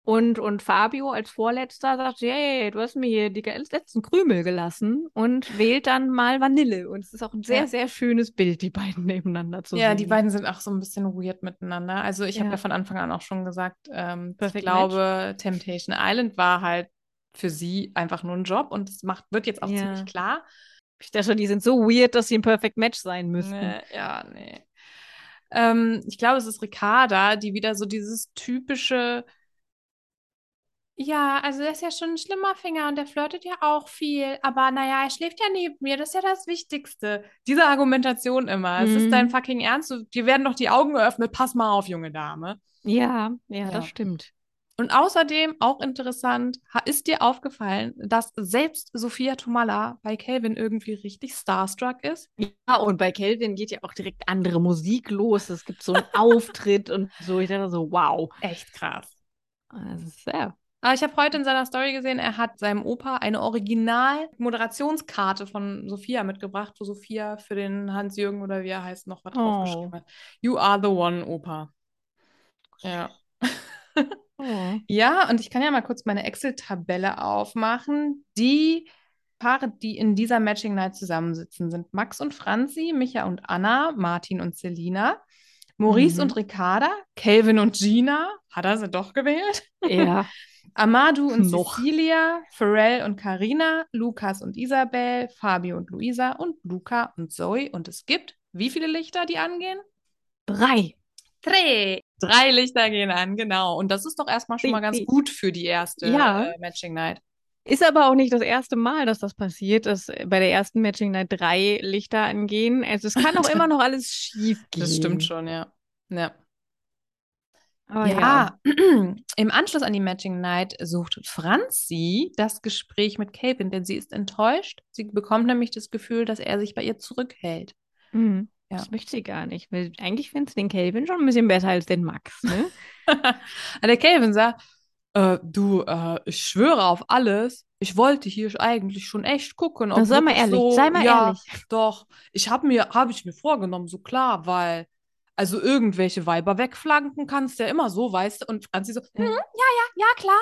[0.03, 5.07] Und, und Fabio als Vorletzter sagt, hey, du hast mir hier die letzten Krümel gelassen
[5.13, 6.89] und wählt dann mal Vanille.
[6.89, 7.67] Und es ist auch ein sehr, Ja.
[7.67, 9.99] sehr schönes Bild, die beiden nebeneinander zu Ja, sehen.
[9.99, 12.03] die beiden sind auch so ein bisschen weird miteinander.
[12.03, 12.53] Also ich habe Ja.
[12.53, 16.89] ja von Anfang an auch schon gesagt, ähm, ich glaube, Temptation Island war halt
[17.35, 19.77] für sie einfach nur ein Job und es macht, wird jetzt auch Ja.
[19.77, 20.45] ziemlich klar.
[20.99, 23.59] Ich dachte schon, die sind so weird, dass sie ein Perfect Match sein müssten.
[23.59, 24.61] Nee, ja, nee.
[25.51, 29.25] Ähm, ich glaube, es ist Ricarda, die wieder so dieses typische,
[31.03, 34.39] ja, also er ist ja schon ein schlimmer Finger und der flirtet ja auch viel,
[34.43, 37.25] aber naja, er schläft ja neben mir, das ist ja das Wichtigste.
[37.47, 38.83] Diese Argumentation immer.
[38.83, 39.13] Es ist Mhm.
[39.13, 42.61] dein fucking Ernst, dir werden doch die Augen geöffnet, pass mal auf, junge Dame.
[42.83, 43.71] Ja, ja, Ja.
[43.71, 44.33] das stimmt.
[44.77, 51.35] Und außerdem, auch interessant, ist dir aufgefallen, dass selbst Sophia Tomala bei Calvin irgendwie richtig
[51.35, 52.31] starstruck ist?
[52.39, 55.51] Ja, und bei Kelvin geht ja auch direkt andere Musik los.
[55.51, 57.41] Es gibt so einen Auftritt und so.
[57.41, 58.31] Ich dachte so, wow.
[58.41, 59.17] Echt krass.
[59.71, 60.57] Das ist sehr.
[60.83, 65.87] Aber ich habe heute in seiner Story gesehen, er hat seinem Opa eine Original-Moderationskarte von
[65.89, 69.39] Sophia mitgebracht, wo Sophia für den Hans-Jürgen oder wie er heißt noch was Oh.
[69.41, 70.05] draufgeschrieben hat.
[70.41, 71.73] You are the one, Opa.
[72.83, 73.11] Ja.
[74.43, 74.79] Oh.
[74.89, 78.25] Ja, und ich kann ja mal kurz meine Excel-Tabelle aufmachen.
[78.39, 78.89] Die
[79.39, 84.41] Paare, die in dieser Matching Night zusammensitzen, sind Max und Franzi, Micha und Anna, Martin
[84.41, 85.21] und Selina,
[85.77, 86.23] Maurice Mhm.
[86.23, 88.31] und Ricarda, Kelvin und Gina.
[88.51, 89.65] Hat er sie doch gewählt?
[89.87, 90.25] Ja.
[90.75, 91.77] Amadou und Noch.
[91.77, 97.71] Cecilia, Pharrell und Karina, Lukas und Isabel, Fabio und Luisa und Luca und Zoe.
[97.71, 99.79] Und es gibt wie viele Lichter, die angehen?
[100.47, 100.97] Drei.
[101.43, 102.01] Drei.
[102.21, 103.79] Drei Lichter gehen an, genau.
[103.79, 106.45] Und das ist doch erstmal schon mal ganz gut für die erste Ja.
[106.45, 107.21] äh, Matching Night.
[107.65, 111.13] Ist aber auch nicht das erste Mal, dass das passiert, dass bei der ersten Matching
[111.13, 112.85] Night drei Lichter angehen.
[112.85, 114.81] Also es kann auch immer noch alles schief gehen.
[114.81, 115.73] Das stimmt schon, ja.
[116.09, 116.33] Ja.
[117.91, 118.59] Aber ja.
[119.37, 124.13] Im Anschluss an die Matching Night sucht Franzi das Gespräch mit Calvin, denn sie ist
[124.13, 124.83] enttäuscht.
[124.91, 127.75] Sie bekommt nämlich das Gefühl, dass er sich bei ihr zurückhält.
[128.13, 128.49] Mhm.
[128.71, 128.79] Ja.
[128.79, 129.73] Das möchte sie gar nicht.
[129.73, 132.43] Weil eigentlich findet sie den Calvin schon ein bisschen besser als den Max.
[132.45, 132.67] Ne?
[133.07, 133.35] Aber
[133.83, 134.63] der Calvin sagt,
[135.15, 137.67] äh, du, äh, ich schwöre auf alles.
[137.81, 141.27] Ich wollte hier eigentlich schon echt gucken, ob sei mal ehrlich, so, sei mal ja,
[141.27, 141.65] ehrlich.
[141.69, 144.87] Doch, ich habe mir, habe ich mir vorgenommen, so klar, weil
[145.41, 148.47] also irgendwelche Weiber wegflanken kannst ja immer so, weißt du?
[148.47, 150.37] Und Franzi so, hm, ja, ja, ja, klar.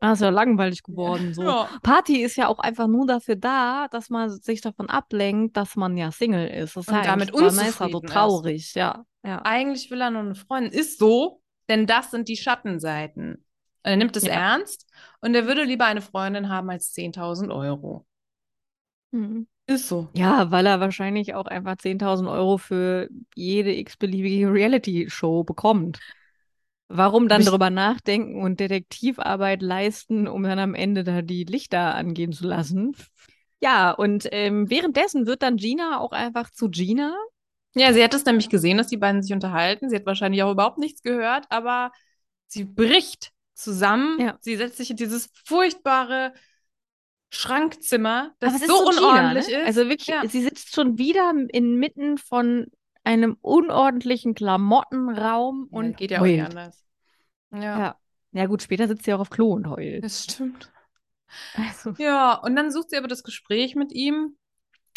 [0.00, 1.34] Ah, ist ja langweilig geworden.
[1.34, 1.42] So.
[1.42, 1.68] Ja.
[1.82, 5.98] Party ist ja auch einfach nur dafür da, dass man sich davon ablenkt, dass man
[5.98, 6.76] ja Single ist.
[6.76, 8.10] Das Und heißt, damit so unzufrieden ist.
[8.10, 8.74] traurig.
[8.74, 9.42] Ja, ja.
[9.44, 10.72] Eigentlich will er nur eine Freundin.
[10.72, 13.44] Ist so, denn das sind die Schattenseiten.
[13.82, 14.32] Er nimmt es Ja.
[14.32, 14.86] ernst
[15.20, 18.06] und er würde lieber eine Freundin haben als 10.000 Euro.
[19.10, 19.46] Mhm.
[19.70, 20.08] Ist so.
[20.14, 26.00] Ja, weil er wahrscheinlich auch einfach 10.000 Euro für jede x-beliebige Reality-Show bekommt.
[26.88, 31.94] Warum dann Ich- darüber nachdenken und Detektivarbeit leisten, um dann am Ende da die Lichter
[31.94, 32.96] angehen zu lassen?
[33.60, 37.14] Ja, und ähm, währenddessen wird dann Gina auch einfach zu Gina.
[37.76, 39.88] Ja, sie hat es nämlich gesehen, dass die beiden sich unterhalten.
[39.88, 41.92] Sie hat wahrscheinlich auch überhaupt nichts gehört, aber
[42.48, 44.18] sie bricht zusammen.
[44.20, 44.36] Ja.
[44.40, 46.32] Sie setzt sich in dieses furchtbare
[47.30, 49.60] Schrankzimmer, das so Gina, unordentlich ne?
[49.62, 49.66] ist.
[49.66, 50.22] Also wirklich, Ja.
[50.28, 52.66] sie sitzt schon wieder inmitten von
[53.04, 56.84] einem unordentlichen Klamottenraum Ja, und geht ja auch nicht anders.
[57.52, 57.96] Ja, Ja.
[58.32, 60.04] Ja gut, später sitzt sie auch auf Klo und heult.
[60.04, 60.70] das stimmt.
[61.54, 64.36] Also, Ja, und dann sucht sie aber das Gespräch mit ihm.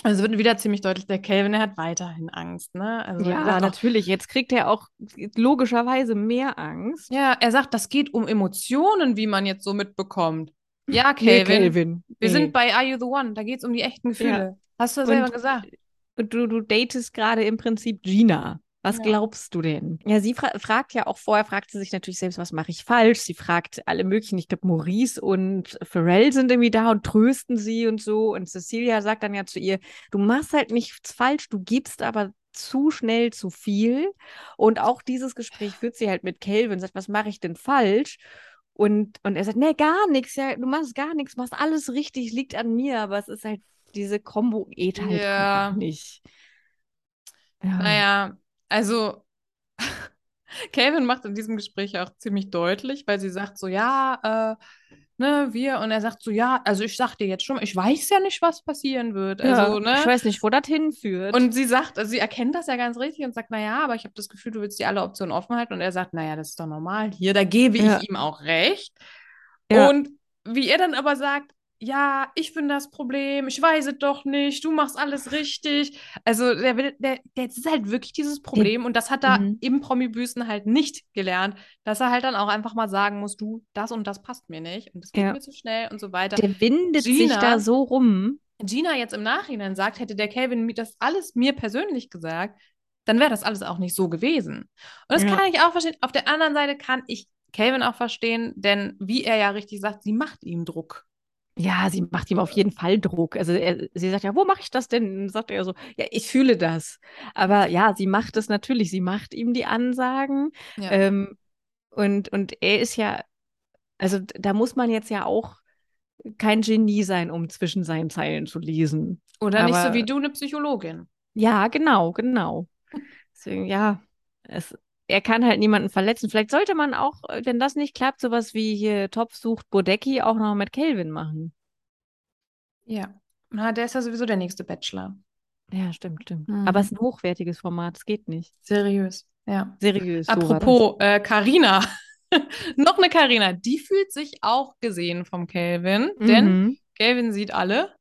[0.03, 3.05] Also wird wieder ziemlich deutlich, der Calvin, der hat weiterhin Angst, ne?
[3.05, 4.05] Also er ja, sagt natürlich.
[4.05, 4.87] Jetzt kriegt er auch
[5.35, 7.09] logischerweise mehr Angst.
[7.11, 10.51] ja, er sagt, das geht um Emotionen, wie man jetzt so mitbekommt.
[10.87, 12.03] Ja, Nee, Calvin, Calvin.
[12.19, 12.33] wir nee.
[12.33, 13.33] sind bei Are You the One?
[13.33, 14.57] Da geht es um die echten Gefühle.
[14.77, 15.67] Hast du ja Und- selber gesagt.
[16.15, 18.59] Und du, du datest gerade im Prinzip Gina.
[18.85, 19.03] Was Ja.
[19.03, 19.97] glaubst du denn?
[20.05, 22.83] Ja, sie fra fragt ja auch vorher, fragt sie sich natürlich selbst, was mache ich
[22.83, 23.19] falsch?
[23.21, 27.87] Sie fragt alle möglichen, ich glaube, Maurice und Pharrell sind irgendwie da und trösten sie
[27.87, 28.33] und so.
[28.33, 29.79] Und Cecilia sagt dann ja zu ihr,
[30.11, 34.11] du machst halt nichts falsch, du gibst aber zu schnell zu viel.
[34.57, 38.17] Und auch dieses Gespräch führt sie halt mit Calvin, sagt, was mache ich denn falsch?
[38.73, 42.31] Und, und er sagt, nee, gar nichts, ja, du machst gar nichts, machst alles richtig,
[42.33, 43.61] liegt an mir, aber es ist halt,
[43.95, 45.69] diese Kombo geht halt Ja.
[45.69, 46.21] nicht.
[47.63, 47.79] Ja.
[47.79, 48.37] Naja,
[48.69, 49.25] also
[50.73, 54.63] Calvin macht in diesem Gespräch auch ziemlich deutlich, weil sie sagt so, ja, äh,
[55.23, 58.09] ne, wir, und er sagt so, ja, also ich sag dir jetzt schon, ich weiß
[58.09, 59.41] ja nicht, was passieren wird.
[59.41, 59.95] Also, Ja, ne?
[59.99, 61.35] Ich weiß nicht, wo das hinführt.
[61.35, 64.03] Und sie sagt, also sie erkennt das ja ganz richtig und sagt, naja, aber ich
[64.03, 65.73] habe das Gefühl, du willst dir alle Optionen offen halten.
[65.73, 67.97] Und er sagt, naja, das ist doch normal hier, da gebe Ja.
[68.01, 68.93] ich ihm auch recht.
[69.71, 69.89] Ja.
[69.89, 70.09] Und
[70.45, 71.51] wie er dann aber sagt,
[71.83, 75.99] ja, ich bin das Problem, ich weiß es doch nicht, du machst alles richtig.
[76.23, 79.57] Also der, will, der, der ist halt wirklich dieses Problem und das hat er Mhm.
[79.61, 83.63] im Promi-Büßen halt nicht gelernt, dass er halt dann auch einfach mal sagen muss, du,
[83.73, 85.33] das und das passt mir nicht und das geht Ja.
[85.33, 86.37] mir zu schnell und so weiter.
[86.37, 88.39] Der windet sich Gina- da so rum.
[88.61, 92.57] Gina jetzt im Nachhinein sagt, hätte der Calvin mir das alles mir persönlich gesagt,
[93.05, 94.59] dann wäre das alles auch nicht so gewesen.
[94.59, 94.69] Und
[95.09, 95.35] das Ja.
[95.35, 95.97] kann ich auch verstehen.
[95.99, 100.03] Auf der anderen Seite kann ich Calvin auch verstehen, denn wie er ja richtig sagt,
[100.03, 101.05] sie macht ihm Druck.
[101.55, 103.35] Ja, sie macht ihm auf jeden Fall Druck.
[103.37, 105.17] Also er, sie sagt ja, wo mache ich das denn?
[105.17, 106.99] Dann sagt er so, ja, ich fühle das.
[107.35, 108.89] Aber ja, sie macht es natürlich.
[108.89, 110.49] Sie macht ihm die Ansagen.
[110.77, 110.91] Ja.
[110.91, 111.37] Ähm,
[111.91, 113.23] und, und er ist ja,
[113.99, 115.57] also da muss man jetzt ja auch
[116.37, 119.21] kein Genie sein, um zwischen seinen Zeilen zu lesen.
[119.39, 121.07] Oder nicht so aber- wie du, eine Psychologin.
[121.35, 122.67] Ja, genau, genau.
[123.35, 124.01] Deswegen, ja,
[124.43, 124.75] es,
[125.07, 126.29] er kann halt niemanden verletzen.
[126.29, 130.21] Vielleicht sollte man auch, äh, wenn das nicht klappt, sowas wie hier Topf sucht Bodecki
[130.21, 131.53] auch noch mit Kelvin machen.
[132.85, 133.13] Ja.
[133.49, 135.15] Na, der ist ja sowieso der nächste Bachelor.
[135.71, 136.47] Ja, stimmt, stimmt.
[136.49, 136.67] Mhm.
[136.67, 138.53] Aber es ist ein hochwertiges Format, es geht nicht.
[138.61, 139.27] Seriös.
[139.45, 139.75] Ja.
[139.79, 140.27] Seriös.
[140.29, 141.83] Apropos äh, Carina.
[142.77, 143.53] Noch eine Carina.
[143.53, 146.77] Die fühlt sich auch gesehen vom Calvin, denn Mhm.
[146.97, 147.93] Calvin sieht alle.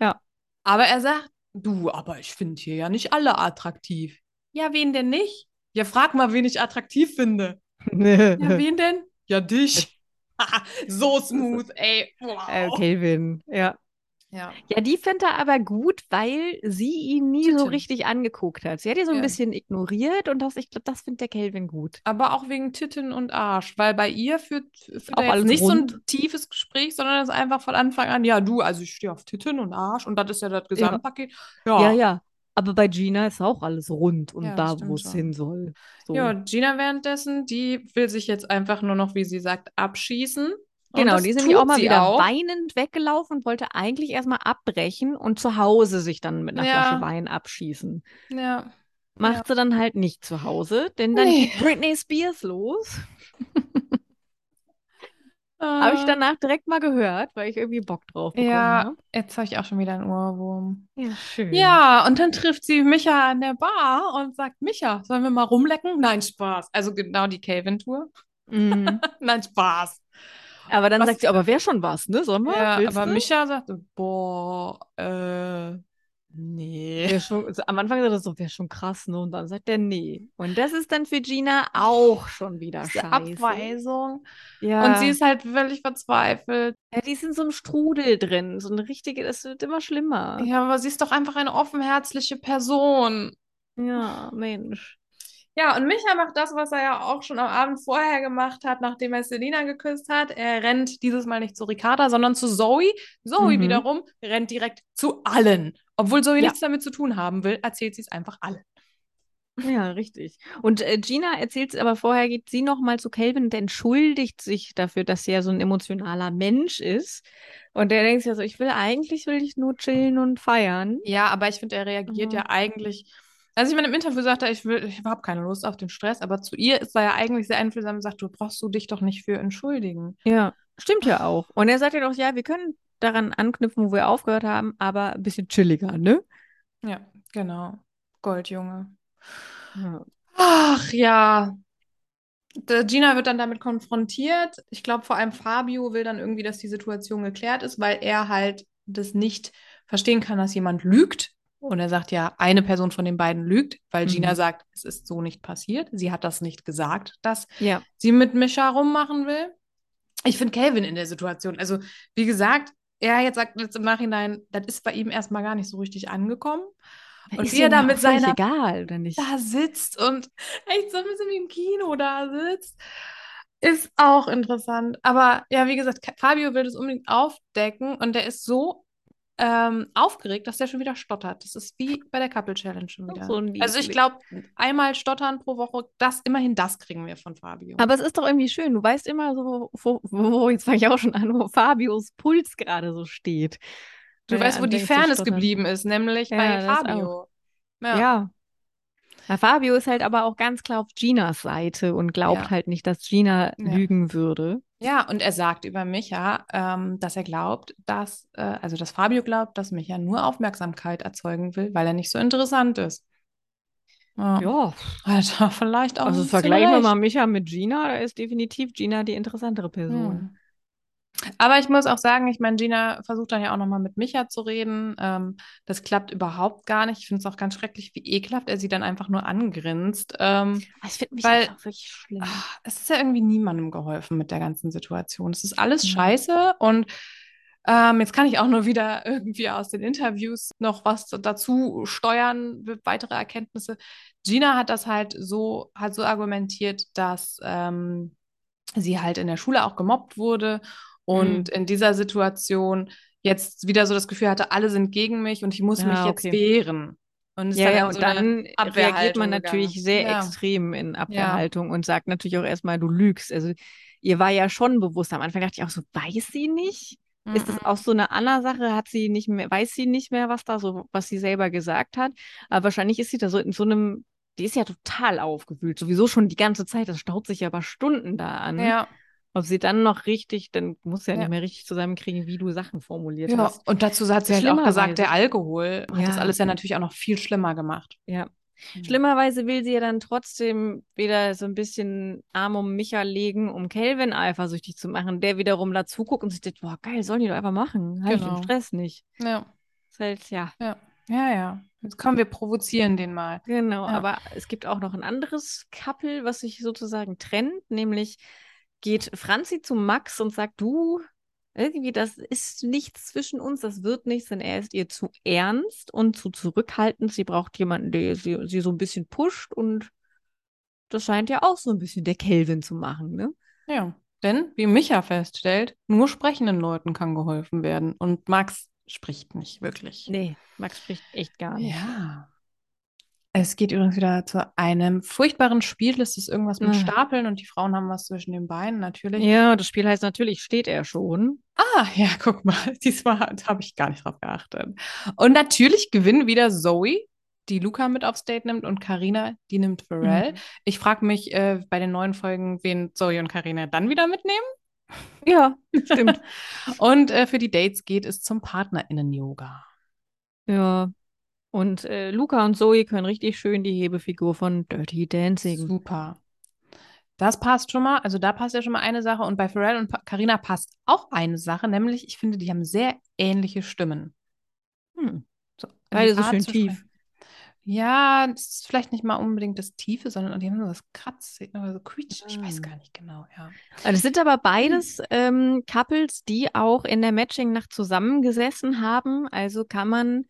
[0.00, 0.20] Ja.
[0.64, 4.18] Aber er sagt, du, aber ich finde hier ja nicht alle attraktiv.
[4.52, 5.48] Ja, wen denn nicht?
[5.76, 7.60] Ja, frag mal, wen ich attraktiv finde.
[7.92, 9.02] Ja, wen denn?
[9.26, 9.98] Ja, dich.
[10.88, 12.12] so smooth, ey.
[12.20, 12.48] Wow.
[12.48, 13.76] Äh, Kelvin, ja.
[14.30, 14.52] Ja.
[14.68, 17.68] Ja, die fand er aber gut, weil sie ihn nie so Titten.
[17.68, 18.80] richtig angeguckt hat.
[18.80, 19.22] Sie hat ihn so ein Ja.
[19.22, 22.00] bisschen ignoriert und das, ich glaube, das findet der Kelvin gut.
[22.04, 25.70] Aber auch wegen Titten und Arsch, weil bei ihr führt, führt Auch er nicht so
[25.70, 26.06] ein rund.
[26.06, 29.24] tiefes Gespräch, sondern es ist einfach von Anfang an, ja, du, also ich stehe auf
[29.24, 31.32] Titten und Arsch und das ist ja das Gesamtpaket.
[31.64, 32.22] Ja, Ja, ja.
[32.58, 35.74] Aber bei Gina ist auch alles rund und Ja, da, wo es hin soll.
[36.06, 36.14] So.
[36.14, 40.52] Ja, Gina währenddessen, die will sich jetzt einfach nur noch, wie sie sagt, abschießen.
[40.94, 42.18] Genau, die ist nämlich auch mal wieder auch.
[42.18, 46.82] weinend weggelaufen und wollte eigentlich erstmal abbrechen und zu Hause sich dann mit einer Ja.
[46.84, 48.02] Flasche Wein abschießen.
[48.30, 48.70] Ja.
[49.18, 51.46] Macht sie dann halt nicht zu Hause, denn dann Nee.
[51.48, 52.98] geht Britney Spears los.
[55.60, 58.96] Habe ich Äh, danach direkt mal gehört, weil ich irgendwie Bock drauf bekommen Ja, habe.
[59.14, 60.88] jetzt habe ich auch schon wieder einen Ohrwurm.
[60.96, 61.54] Ja, schön.
[61.54, 65.44] Ja, und dann trifft sie Micha an der Bar und sagt, Micha, sollen wir mal
[65.44, 66.00] rumlecken?
[66.00, 66.68] Nein, Spaß.
[66.72, 68.10] Also genau die Calvin-Tour.
[68.46, 69.00] Mhm.
[69.20, 70.02] Nein, Spaß.
[70.68, 72.24] Aber dann Was- sagt sie, aber wäre schon was, ne?
[72.24, 72.56] Sollen wir?
[72.56, 73.12] Ja, aber du?
[73.12, 75.78] Micha sagte, boah, äh,
[76.36, 77.18] nee.
[77.20, 79.18] Schon, also am Anfang sagt er so, wäre schon krass, ne?
[79.20, 80.28] Und dann sagt er, nee.
[80.36, 83.12] Und das ist dann für Gina auch schon wieder Diese scheiße.
[83.12, 84.24] Abweisung.
[84.60, 84.84] Ja.
[84.86, 86.76] Und sie ist halt völlig verzweifelt.
[86.94, 88.60] ja, die ist in so einem Strudel drin.
[88.60, 90.40] So eine richtige, das wird immer schlimmer.
[90.44, 93.32] Ja, aber sie ist doch einfach eine offenherzliche Person.
[93.76, 94.98] Ja, Mensch.
[95.58, 98.82] Ja, und Micha macht das, was er ja auch schon am Abend vorher gemacht hat,
[98.82, 100.30] nachdem er Selina geküsst hat.
[100.30, 102.92] Er rennt dieses Mal nicht zu Ricarda, sondern zu Zoe.
[103.24, 103.60] Zoe Mhm.
[103.62, 105.72] wiederum rennt direkt zu allen.
[105.96, 106.42] Obwohl Zoe Ja.
[106.42, 108.62] nichts damit zu tun haben will, erzählt sie es einfach allen.
[109.58, 110.36] Ja, richtig.
[110.60, 115.04] Und äh, Gina erzählt aber vorher, geht sie nochmal zu Calvin und entschuldigt sich dafür,
[115.04, 117.24] dass sie ja so ein emotionaler Mensch ist.
[117.72, 120.98] Und der denkt sich ja so, ich will eigentlich, will ich nur chillen und feiern.
[121.04, 122.36] Ja, aber ich finde, er reagiert Mhm.
[122.36, 123.10] ja eigentlich.
[123.54, 125.88] Also ich meine, im Interview sagt er, ich will, ich habe keine Lust auf den
[125.88, 128.68] Stress, aber zu ihr ist er ja eigentlich sehr einfühlsam und sagt, du brauchst du
[128.68, 130.18] dich doch nicht für entschuldigen.
[130.26, 131.48] Ja, stimmt ja auch.
[131.54, 135.14] Und er sagt ja doch, ja, wir können daran anknüpfen, wo wir aufgehört haben, aber
[135.14, 136.22] ein bisschen chilliger, ne?
[136.82, 137.00] Ja,
[137.32, 137.78] genau.
[138.22, 138.90] Goldjunge.
[139.74, 140.04] Ja.
[140.36, 141.56] Ach ja.
[142.86, 144.56] Gina wird dann damit konfrontiert.
[144.70, 148.28] Ich glaube, vor allem Fabio will dann irgendwie, dass die Situation geklärt ist, weil er
[148.28, 149.52] halt das nicht
[149.86, 151.32] verstehen kann, dass jemand lügt.
[151.58, 154.36] Und er sagt ja, eine Person von den beiden lügt, weil Gina Mhm.
[154.36, 155.88] sagt, es ist so nicht passiert.
[155.92, 157.82] Sie hat das nicht gesagt, dass Ja.
[157.96, 159.52] sie mit Mischa rummachen will.
[160.24, 161.78] Ich finde Calvin in der Situation, also
[162.14, 165.68] wie gesagt, er jetzt sagt jetzt im Nachhinein, das ist bei ihm erstmal gar nicht
[165.68, 166.64] so richtig angekommen.
[167.36, 169.18] Und ist wie er da ja mit seiner egal, oder nicht?
[169.18, 170.30] da sitzt und
[170.66, 172.80] echt so ein bisschen wie im Kino da sitzt,
[173.60, 174.98] ist auch interessant.
[175.02, 178.85] Aber ja, wie gesagt, Fabio will das unbedingt aufdecken und der ist so
[179.38, 181.44] ähm, aufgeregt, dass der schon wieder stottert.
[181.44, 183.26] Das ist wie bei der Couple Challenge schon wieder.
[183.26, 184.16] so also ich glaube,
[184.54, 187.76] einmal stottern pro Woche, das immerhin das kriegen wir von Fabio.
[187.78, 188.72] Aber es ist doch irgendwie schön.
[188.72, 192.56] Du weißt immer so, wo, wo jetzt fange ich auch schon an, wo Fabios Puls
[192.56, 193.58] gerade so steht.
[194.26, 197.28] du er weißt, wo die Fairness geblieben ist, nämlich Ja, bei Fabio.
[197.82, 198.30] Ja.
[199.28, 202.50] Na, Fabio ist halt aber auch ganz klar auf Ginas Seite und glaubt Ja.
[202.50, 203.64] halt nicht, dass Gina Ja.
[203.64, 204.62] lügen würde.
[204.78, 209.22] Ja, und er sagt über Micha, ähm, dass er glaubt, dass, äh, also dass Fabio
[209.22, 213.04] glaubt, dass Micha nur Aufmerksamkeit erzeugen will, weil er nicht so interessant ist.
[214.16, 214.40] Ja.
[214.40, 214.74] Ja,
[215.04, 219.02] Hat er vielleicht auch also vergleichen wir mal Micha mit Gina, da ist definitiv Gina
[219.02, 220.12] die interessantere Person.
[220.12, 220.36] Hm.
[221.38, 224.28] Aber ich muss auch sagen, ich meine, Gina versucht dann ja auch nochmal mit Micha
[224.28, 224.94] zu reden.
[224.98, 226.98] Ähm, das klappt überhaupt gar nicht.
[227.00, 230.14] Ich finde es auch ganz schrecklich, wie ekelhaft er sie dann einfach nur angrinst.
[230.18, 232.22] Ähm, Ah, Ich finde mich Weil- auch wirklich schlimm.
[232.22, 235.32] ah, es ist ja irgendwie niemandem geholfen mit der ganzen Situation.
[235.32, 235.88] Es ist alles Mhm.
[235.88, 236.86] scheiße und
[237.68, 242.64] ähm, jetzt kann ich auch nur wieder irgendwie aus den Interviews noch was dazu steuern,
[242.84, 243.76] weitere Erkenntnisse.
[244.24, 248.14] Gina hat das halt so, hat so argumentiert, dass ähm,
[248.76, 250.60] sie halt in der Schule auch gemobbt wurde
[251.06, 252.90] und in dieser Situation
[253.22, 256.04] jetzt wieder so das Gefühl hatte, alle sind gegen mich und ich muss Ja, mich
[256.04, 256.32] jetzt okay.
[256.32, 256.98] wehren.
[257.34, 259.84] Und Ja, dann ja, und so dann reagiert man natürlich gegangen.
[259.84, 260.12] sehr Ja.
[260.18, 263.32] extrem in Abwehrhaltung und sagt natürlich auch erstmal, du lügst.
[263.32, 263.52] Also
[264.00, 265.12] ihr war ja schon bewusst.
[265.12, 266.98] Am Anfang dachte ich auch so, weiß sie nicht?
[267.32, 267.60] Ist das Mhm.
[267.64, 268.74] auch so eine Anna-Sache?
[268.74, 271.96] Hat sie nicht mehr, weiß sie nicht mehr, was da so, was sie selber gesagt
[271.96, 272.12] hat?
[272.48, 274.04] Aber wahrscheinlich ist sie da so in so einem,
[274.38, 276.88] die ist ja total aufgewühlt, sowieso schon die ganze Zeit.
[276.88, 278.58] Das staut sich aber Stunden da an.
[278.58, 278.88] Ja.
[279.36, 281.20] Ob sie dann noch richtig, dann muss sie ja, Ja.
[281.20, 283.68] nicht mehr richtig zusammenkriegen, wie du Sachen formuliert Ja, hast.
[283.68, 286.22] und dazu hat sie halt auch gesagt, der Alkohol hat das Ja.
[286.22, 287.98] alles ja natürlich auch noch viel schlimmer gemacht.
[288.06, 288.28] Ja.
[288.74, 288.84] Mhm.
[288.84, 293.68] Schlimmerweise will sie ja dann trotzdem wieder so ein bisschen Arm um Micha legen, um
[293.68, 297.28] Kelvin eifersüchtig zu machen, der wiederum dazu guckt und sich denkt, boah, geil, sollen die
[297.28, 298.02] doch einfach machen.
[298.06, 298.36] Halt Genau.
[298.36, 299.04] den Stress nicht.
[299.18, 299.44] Ja,
[299.90, 300.76] Ist halt, ja, ja,
[301.08, 301.60] ja, ja.
[301.82, 303.42] Jetzt kommen wir provozieren den mal.
[303.44, 303.86] genau.
[303.86, 303.92] Ja.
[303.92, 308.16] Aber es gibt auch noch ein anderes Couple, was sich sozusagen trennt, nämlich
[308.86, 311.00] geht Franzi zu Max und sagt, du,
[311.54, 315.92] irgendwie, das ist nichts zwischen uns, das wird nichts, denn er ist ihr zu ernst
[315.92, 317.12] und zu zurückhaltend.
[317.12, 319.90] Sie braucht jemanden, der sie, sie so ein bisschen pusht und
[320.88, 323.30] das scheint ja auch so ein bisschen der Kelvin zu machen, ne?
[323.66, 327.92] Ja, denn wie Micha feststellt, nur sprechenden Leuten kann geholfen werden.
[327.98, 330.06] Und Max spricht nicht wirklich.
[330.08, 331.74] Nee, Max spricht echt gar nicht.
[331.74, 332.28] Ja.
[333.38, 336.00] Es geht übrigens wieder zu einem furchtbaren Spiel.
[336.00, 336.74] Es ist irgendwas mit Ah.
[336.74, 339.22] Stapeln und die Frauen haben was zwischen den Beinen, natürlich.
[339.22, 341.42] Ja, das Spiel heißt natürlich, steht er schon.
[341.56, 342.56] Ah, ja, guck mal.
[342.82, 344.68] Diesmal habe ich gar nicht drauf geachtet.
[345.16, 347.00] Und natürlich gewinnen wieder Zoe,
[347.50, 350.32] die Luca mit aufs Date nimmt, und Karina, die nimmt Pharrell.
[350.32, 350.36] Mhm.
[350.64, 354.46] Ich frage mich äh, bei den neuen Folgen, wen Zoe und Karina dann wieder mitnehmen.
[355.26, 356.20] Ja, stimmt.
[356.78, 359.64] Und äh, für die Dates geht es zum PartnerInnen-Yoga.
[360.46, 360.90] ja.
[361.56, 365.56] Und äh, Luca und Zoe können richtig schön die Hebefigur von Dirty Dancing.
[365.66, 366.20] Super.
[367.16, 367.96] Das passt schon mal.
[368.00, 369.22] Also da passt ja schon mal eine Sache.
[369.22, 372.96] Und bei Pharrell und Karina passt auch eine Sache, nämlich ich finde, die haben sehr
[373.16, 374.12] ähnliche Stimmen.
[374.98, 375.24] Hm.
[375.58, 376.84] So, Beide so schön tief.
[377.64, 381.38] Ja, das ist vielleicht nicht mal unbedingt das Tiefe, sondern die haben so das Kratz,
[381.54, 382.22] oder so Quietsch.
[382.28, 382.68] Ich weiß Ah.
[382.68, 383.50] gar nicht genau, ja.
[383.82, 389.26] Also es sind aber beides ähm, Couples, die auch in der Matching-Nacht zusammengesessen haben.
[389.28, 390.26] Also kann man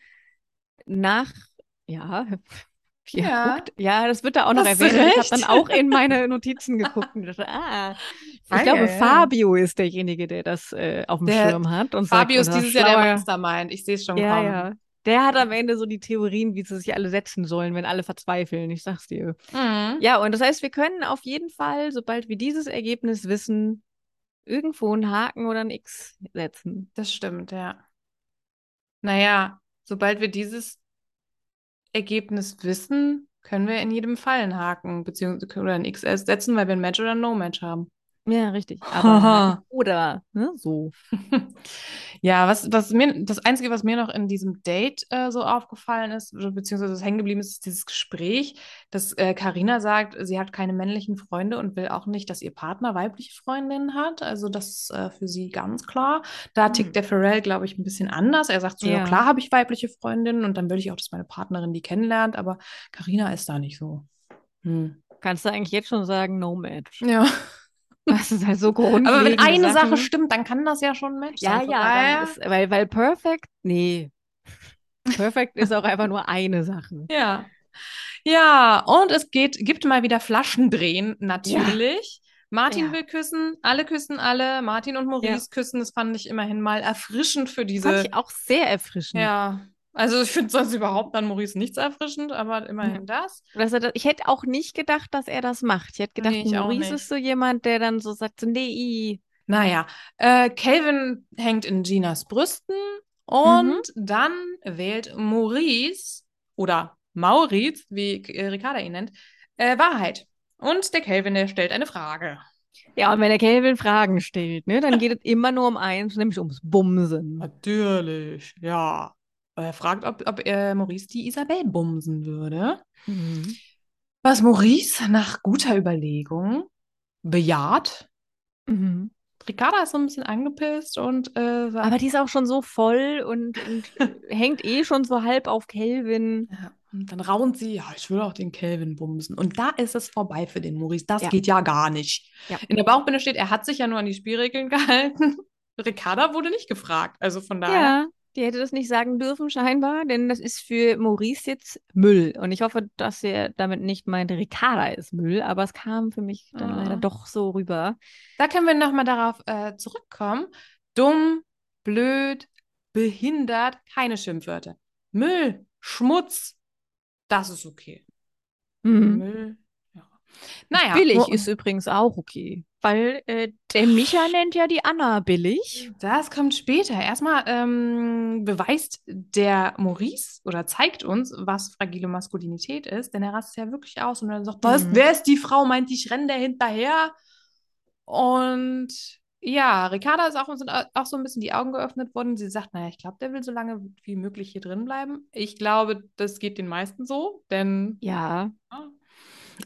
[0.86, 1.32] nach,
[1.86, 2.26] ja,
[3.10, 3.54] Ja.
[3.54, 3.72] guckt.
[3.78, 5.12] Ja, das wird da auch noch Hast erwähnt.
[5.16, 8.88] Ich habe dann auch in meine Notizen geguckt und dachte, ah, ich Ah, glaube.
[8.88, 11.94] Fabio ist derjenige, der das äh, auf dem Der Schirm hat.
[11.94, 13.72] Und Fabio ist sagt, dieses Jahr der Mastermind.
[13.72, 14.46] Ich sehe es schon Ja, kommen.
[14.52, 14.72] ja.
[15.04, 18.02] Der hat am Ende so die Theorien, wie sie sich alle setzen sollen, wenn alle
[18.02, 18.72] verzweifeln.
[18.72, 19.36] Ich sag's dir.
[19.52, 19.98] Mhm.
[20.00, 23.84] Ja, und das heißt, wir können auf jeden Fall, sobald wir dieses Ergebnis wissen,
[24.44, 26.90] irgendwo einen Haken oder ein X setzen.
[26.96, 27.78] Das stimmt, ja.
[29.02, 30.78] Naja, sobald wir dieses
[31.92, 36.66] Ergebnis wissen, können wir in jedem Fall einen Haken beziehungsweise oder ein X setzen, weil
[36.66, 37.90] wir ein Match oder ein No-Match haben.
[38.28, 38.80] Ja, richtig.
[38.92, 40.90] Aber Haken oder ne, so.
[42.22, 46.10] Ja, was, was mir, das Einzige, was mir noch in diesem Date äh, so aufgefallen
[46.12, 48.58] ist, beziehungsweise was hängen geblieben ist, ist dieses Gespräch,
[48.90, 52.54] dass äh, Carina sagt, sie hat keine männlichen Freunde und will auch nicht, dass ihr
[52.54, 54.22] Partner weibliche Freundinnen hat.
[54.22, 56.22] Also das ist äh, für sie ganz klar.
[56.54, 56.72] Da Hm.
[56.72, 58.48] tickt der Pharrell, glaube ich, ein bisschen anders.
[58.48, 59.04] Er sagt so, ja, Ja.
[59.04, 62.36] klar habe ich weibliche Freundinnen und dann will ich auch, dass meine Partnerin die kennenlernt,
[62.36, 62.58] aber
[62.92, 64.04] Carina ist da nicht so.
[64.62, 65.02] Hm.
[65.20, 67.02] Kannst du eigentlich jetzt schon sagen, no match.
[67.02, 67.26] Ja.
[68.18, 69.90] Das ist halt so grundlegende Aber wenn eine Sachen.
[69.90, 71.70] Sache stimmt, dann kann das ja schon ein Ja, sein.
[71.70, 74.10] Ja, daher- dann ist, weil, weil perfect, nee.
[75.04, 77.06] Perfect ist auch einfach nur eine Sache.
[77.10, 77.46] Ja.
[78.24, 82.20] Ja, und es geht, gibt mal wieder Flaschendrehen, natürlich.
[82.50, 82.92] Martin Ja.
[82.92, 84.62] will küssen, alle küssen alle.
[84.62, 87.88] Martin und Maurice küssen, das fand ich immerhin mal erfrischend für diese.
[87.88, 89.22] fand ich auch sehr erfrischend.
[89.22, 89.60] Ja,
[89.96, 93.42] also ich finde sonst überhaupt an Maurice nichts erfrischend, aber immerhin das.
[93.54, 95.90] Dass er das, ich hätte auch nicht gedacht, dass er das macht.
[95.94, 98.68] Ich hätte gedacht, Nee, ich Maurice ist so jemand, der dann so sagt, so, nee,
[98.68, 99.20] i.
[99.46, 99.86] Naja,
[100.18, 102.76] äh, Calvin hängt in Ginas Brüsten
[103.24, 104.32] und dann
[104.64, 106.24] wählt Maurice
[106.56, 109.12] oder Maurice, wie äh, Ricarda ihn nennt,
[109.56, 110.26] äh, Wahrheit.
[110.58, 112.38] Und der Calvin, der stellt eine Frage.
[112.94, 116.16] Ja, und wenn der Kelvin Fragen stellt, ne, dann geht es immer nur um eins,
[116.16, 117.38] nämlich ums Bumsen.
[117.38, 119.14] Natürlich, ja.
[119.56, 122.80] Er fragt, ob, ob er Maurice die Isabel bumsen würde.
[123.06, 123.56] Mhm.
[124.22, 126.64] Was Maurice nach guter Überlegung
[127.22, 128.08] bejaht.
[128.66, 129.10] Mhm.
[129.48, 132.62] Ricarda ist so ein bisschen angepisst und äh, sagt, Aber die ist auch schon so
[132.62, 133.84] voll und, und
[134.28, 136.48] hängt eh schon so halb auf Kelvin.
[136.50, 139.38] Ja, und dann raunt sie, ja, ich will auch den Kelvin bumsen.
[139.38, 141.06] Und da ist es vorbei für den Maurice.
[141.06, 141.28] Das Ja.
[141.28, 142.32] geht ja gar nicht.
[142.48, 142.58] Ja.
[142.68, 145.36] In der Bauchbinde steht, er hat sich ja nur an die Spielregeln gehalten.
[145.78, 147.16] Ricarda wurde nicht gefragt.
[147.20, 148.06] Also von daher.
[148.36, 152.34] Die hätte das nicht sagen dürfen, scheinbar, denn das ist für Maurice jetzt Müll.
[152.38, 156.20] Und ich hoffe, dass er damit nicht meint, Ricarda ist Müll, aber es kam für
[156.22, 156.82] mich dann Ah.
[156.82, 157.98] leider doch so rüber.
[158.38, 160.46] Da können wir nochmal darauf äh, zurückkommen.
[160.94, 161.42] Dumm,
[161.82, 162.48] blöd,
[162.92, 164.76] behindert, keine Schimpfwörter.
[165.12, 166.58] Müll, Schmutz,
[167.28, 168.04] das ist okay.
[168.82, 169.16] Mhm.
[169.18, 169.58] Müll,
[169.94, 170.08] ja.
[170.68, 170.94] Naja.
[170.94, 175.90] Billig ist übrigens auch okay, weil äh, der Micha nennt ja die Anna billig.
[175.98, 176.94] Das kommt später.
[176.94, 183.56] Erstmal ähm, beweist der Maurice oder zeigt uns, was fragile Maskulinität ist, denn er rastet
[183.56, 184.90] ja wirklich aus und er sagt, was, Mhm.
[184.92, 185.64] wer ist die Frau?
[185.64, 187.10] Meint, ich renne der hinterher.
[188.04, 188.88] Und
[189.40, 192.36] ja, Ricarda ist auch, sind auch so ein bisschen die Augen geöffnet worden.
[192.36, 195.28] Sie sagt, naja, ich glaube, der will so lange wie möglich hier drin bleiben.
[195.32, 198.52] Ich glaube, das geht den meisten so, denn Ja,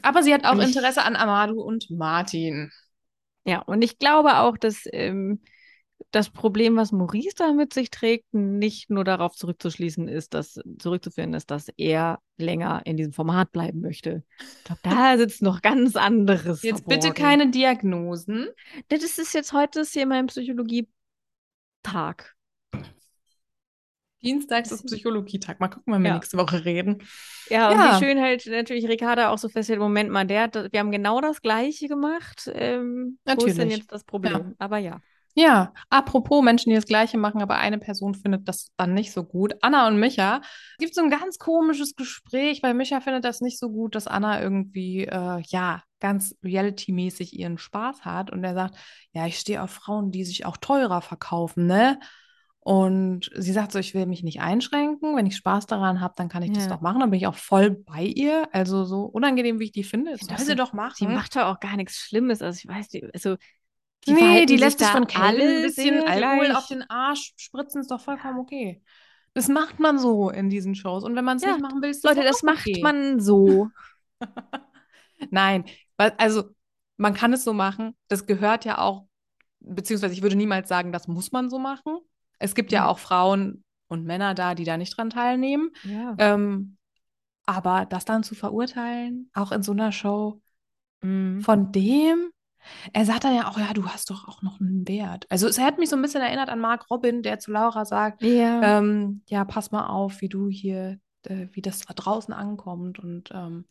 [0.01, 2.71] aber sie hat auch Interesse an Amadou und Martin.
[3.45, 5.39] Ja, und ich glaube auch, dass ähm,
[6.09, 11.33] das Problem, was Maurice da mit sich trägt, nicht nur darauf zurückzuschließen ist, dass zurückzuführen
[11.33, 14.23] ist, dass er länger in diesem Format bleiben möchte.
[14.39, 16.63] Ich glaube, da sitzt noch ganz anderes.
[16.63, 17.23] Jetzt bitte verborgen.
[17.23, 18.47] keine Diagnosen.
[18.89, 22.35] Das ist jetzt heute ist hier mein Psychologie-Tag.
[24.23, 25.59] Dienstags ist Psychologietag.
[25.59, 26.15] Mal gucken, wann wir Ja.
[26.15, 27.03] nächste Woche reden.
[27.49, 27.99] Ja, und Ja.
[27.99, 31.21] wie schön halt natürlich Ricarda auch so festhält, Moment mal, der, hat wir haben genau
[31.21, 32.49] das Gleiche gemacht.
[32.53, 33.77] Ähm, Wo ist denn Natürlich.
[33.79, 34.55] jetzt das Problem?
[34.59, 35.01] Aber ja.
[35.33, 39.23] Ja, apropos Menschen, die das Gleiche machen, aber eine Person findet das dann nicht so
[39.23, 39.53] gut.
[39.61, 40.41] Anna und Micha.
[40.43, 44.07] Es gibt so ein ganz komisches Gespräch, weil Micha findet das nicht so gut, dass
[44.07, 48.29] Anna irgendwie, äh, ja, ganz reality-mäßig ihren Spaß hat.
[48.31, 48.75] Und er sagt,
[49.13, 51.97] ja, ich stehe auf Frauen, die sich auch teurer verkaufen, ne?
[52.63, 55.15] Und sie sagt so, ich will mich nicht einschränken.
[55.15, 56.69] Wenn ich Spaß daran habe, dann kann ich das Ja.
[56.75, 56.99] doch machen.
[56.99, 58.47] Dann bin ich auch voll bei ihr.
[58.53, 60.93] Also so unangenehm, wie ich die finde, das soll so- sie doch machen.
[60.95, 62.41] Sie macht ja auch gar nichts Schlimmes.
[62.43, 63.37] Also ich weiß, die, also
[64.07, 66.55] nee, verhalten die lässt sich von alle ein bisschen Alkohol gleich.
[66.57, 68.83] auf den Arsch spritzen, ist doch vollkommen okay.
[69.33, 71.03] Das macht man so in diesen Shows.
[71.03, 72.81] Und wenn man es Ja, nicht machen will, ist Leute, auch das macht okay.
[72.83, 73.69] man so.
[75.31, 75.65] Nein,
[76.17, 76.43] also
[76.97, 77.95] man kann es so machen.
[78.07, 79.07] Das gehört ja auch,
[79.59, 81.97] beziehungsweise ich würde niemals sagen, das muss man so machen.
[82.41, 82.87] Es gibt ja Mhm.
[82.87, 85.71] auch Frauen und Männer da, die da nicht dran teilnehmen.
[85.83, 86.15] Ja.
[86.17, 86.77] Ähm,
[87.45, 90.41] aber das dann zu verurteilen, auch in so einer Show,
[91.01, 91.41] Mhm.
[91.41, 92.31] von dem,
[92.93, 95.25] er sagt dann ja auch, ja, du hast doch auch noch einen Wert.
[95.29, 98.23] Also es hat mich so ein bisschen erinnert an Mark Robin, der zu Laura sagt,
[98.23, 98.77] Ja.
[98.79, 103.29] ähm, ja, pass mal auf, wie du hier, äh, wie das da draußen ankommt und
[103.33, 103.65] ähm,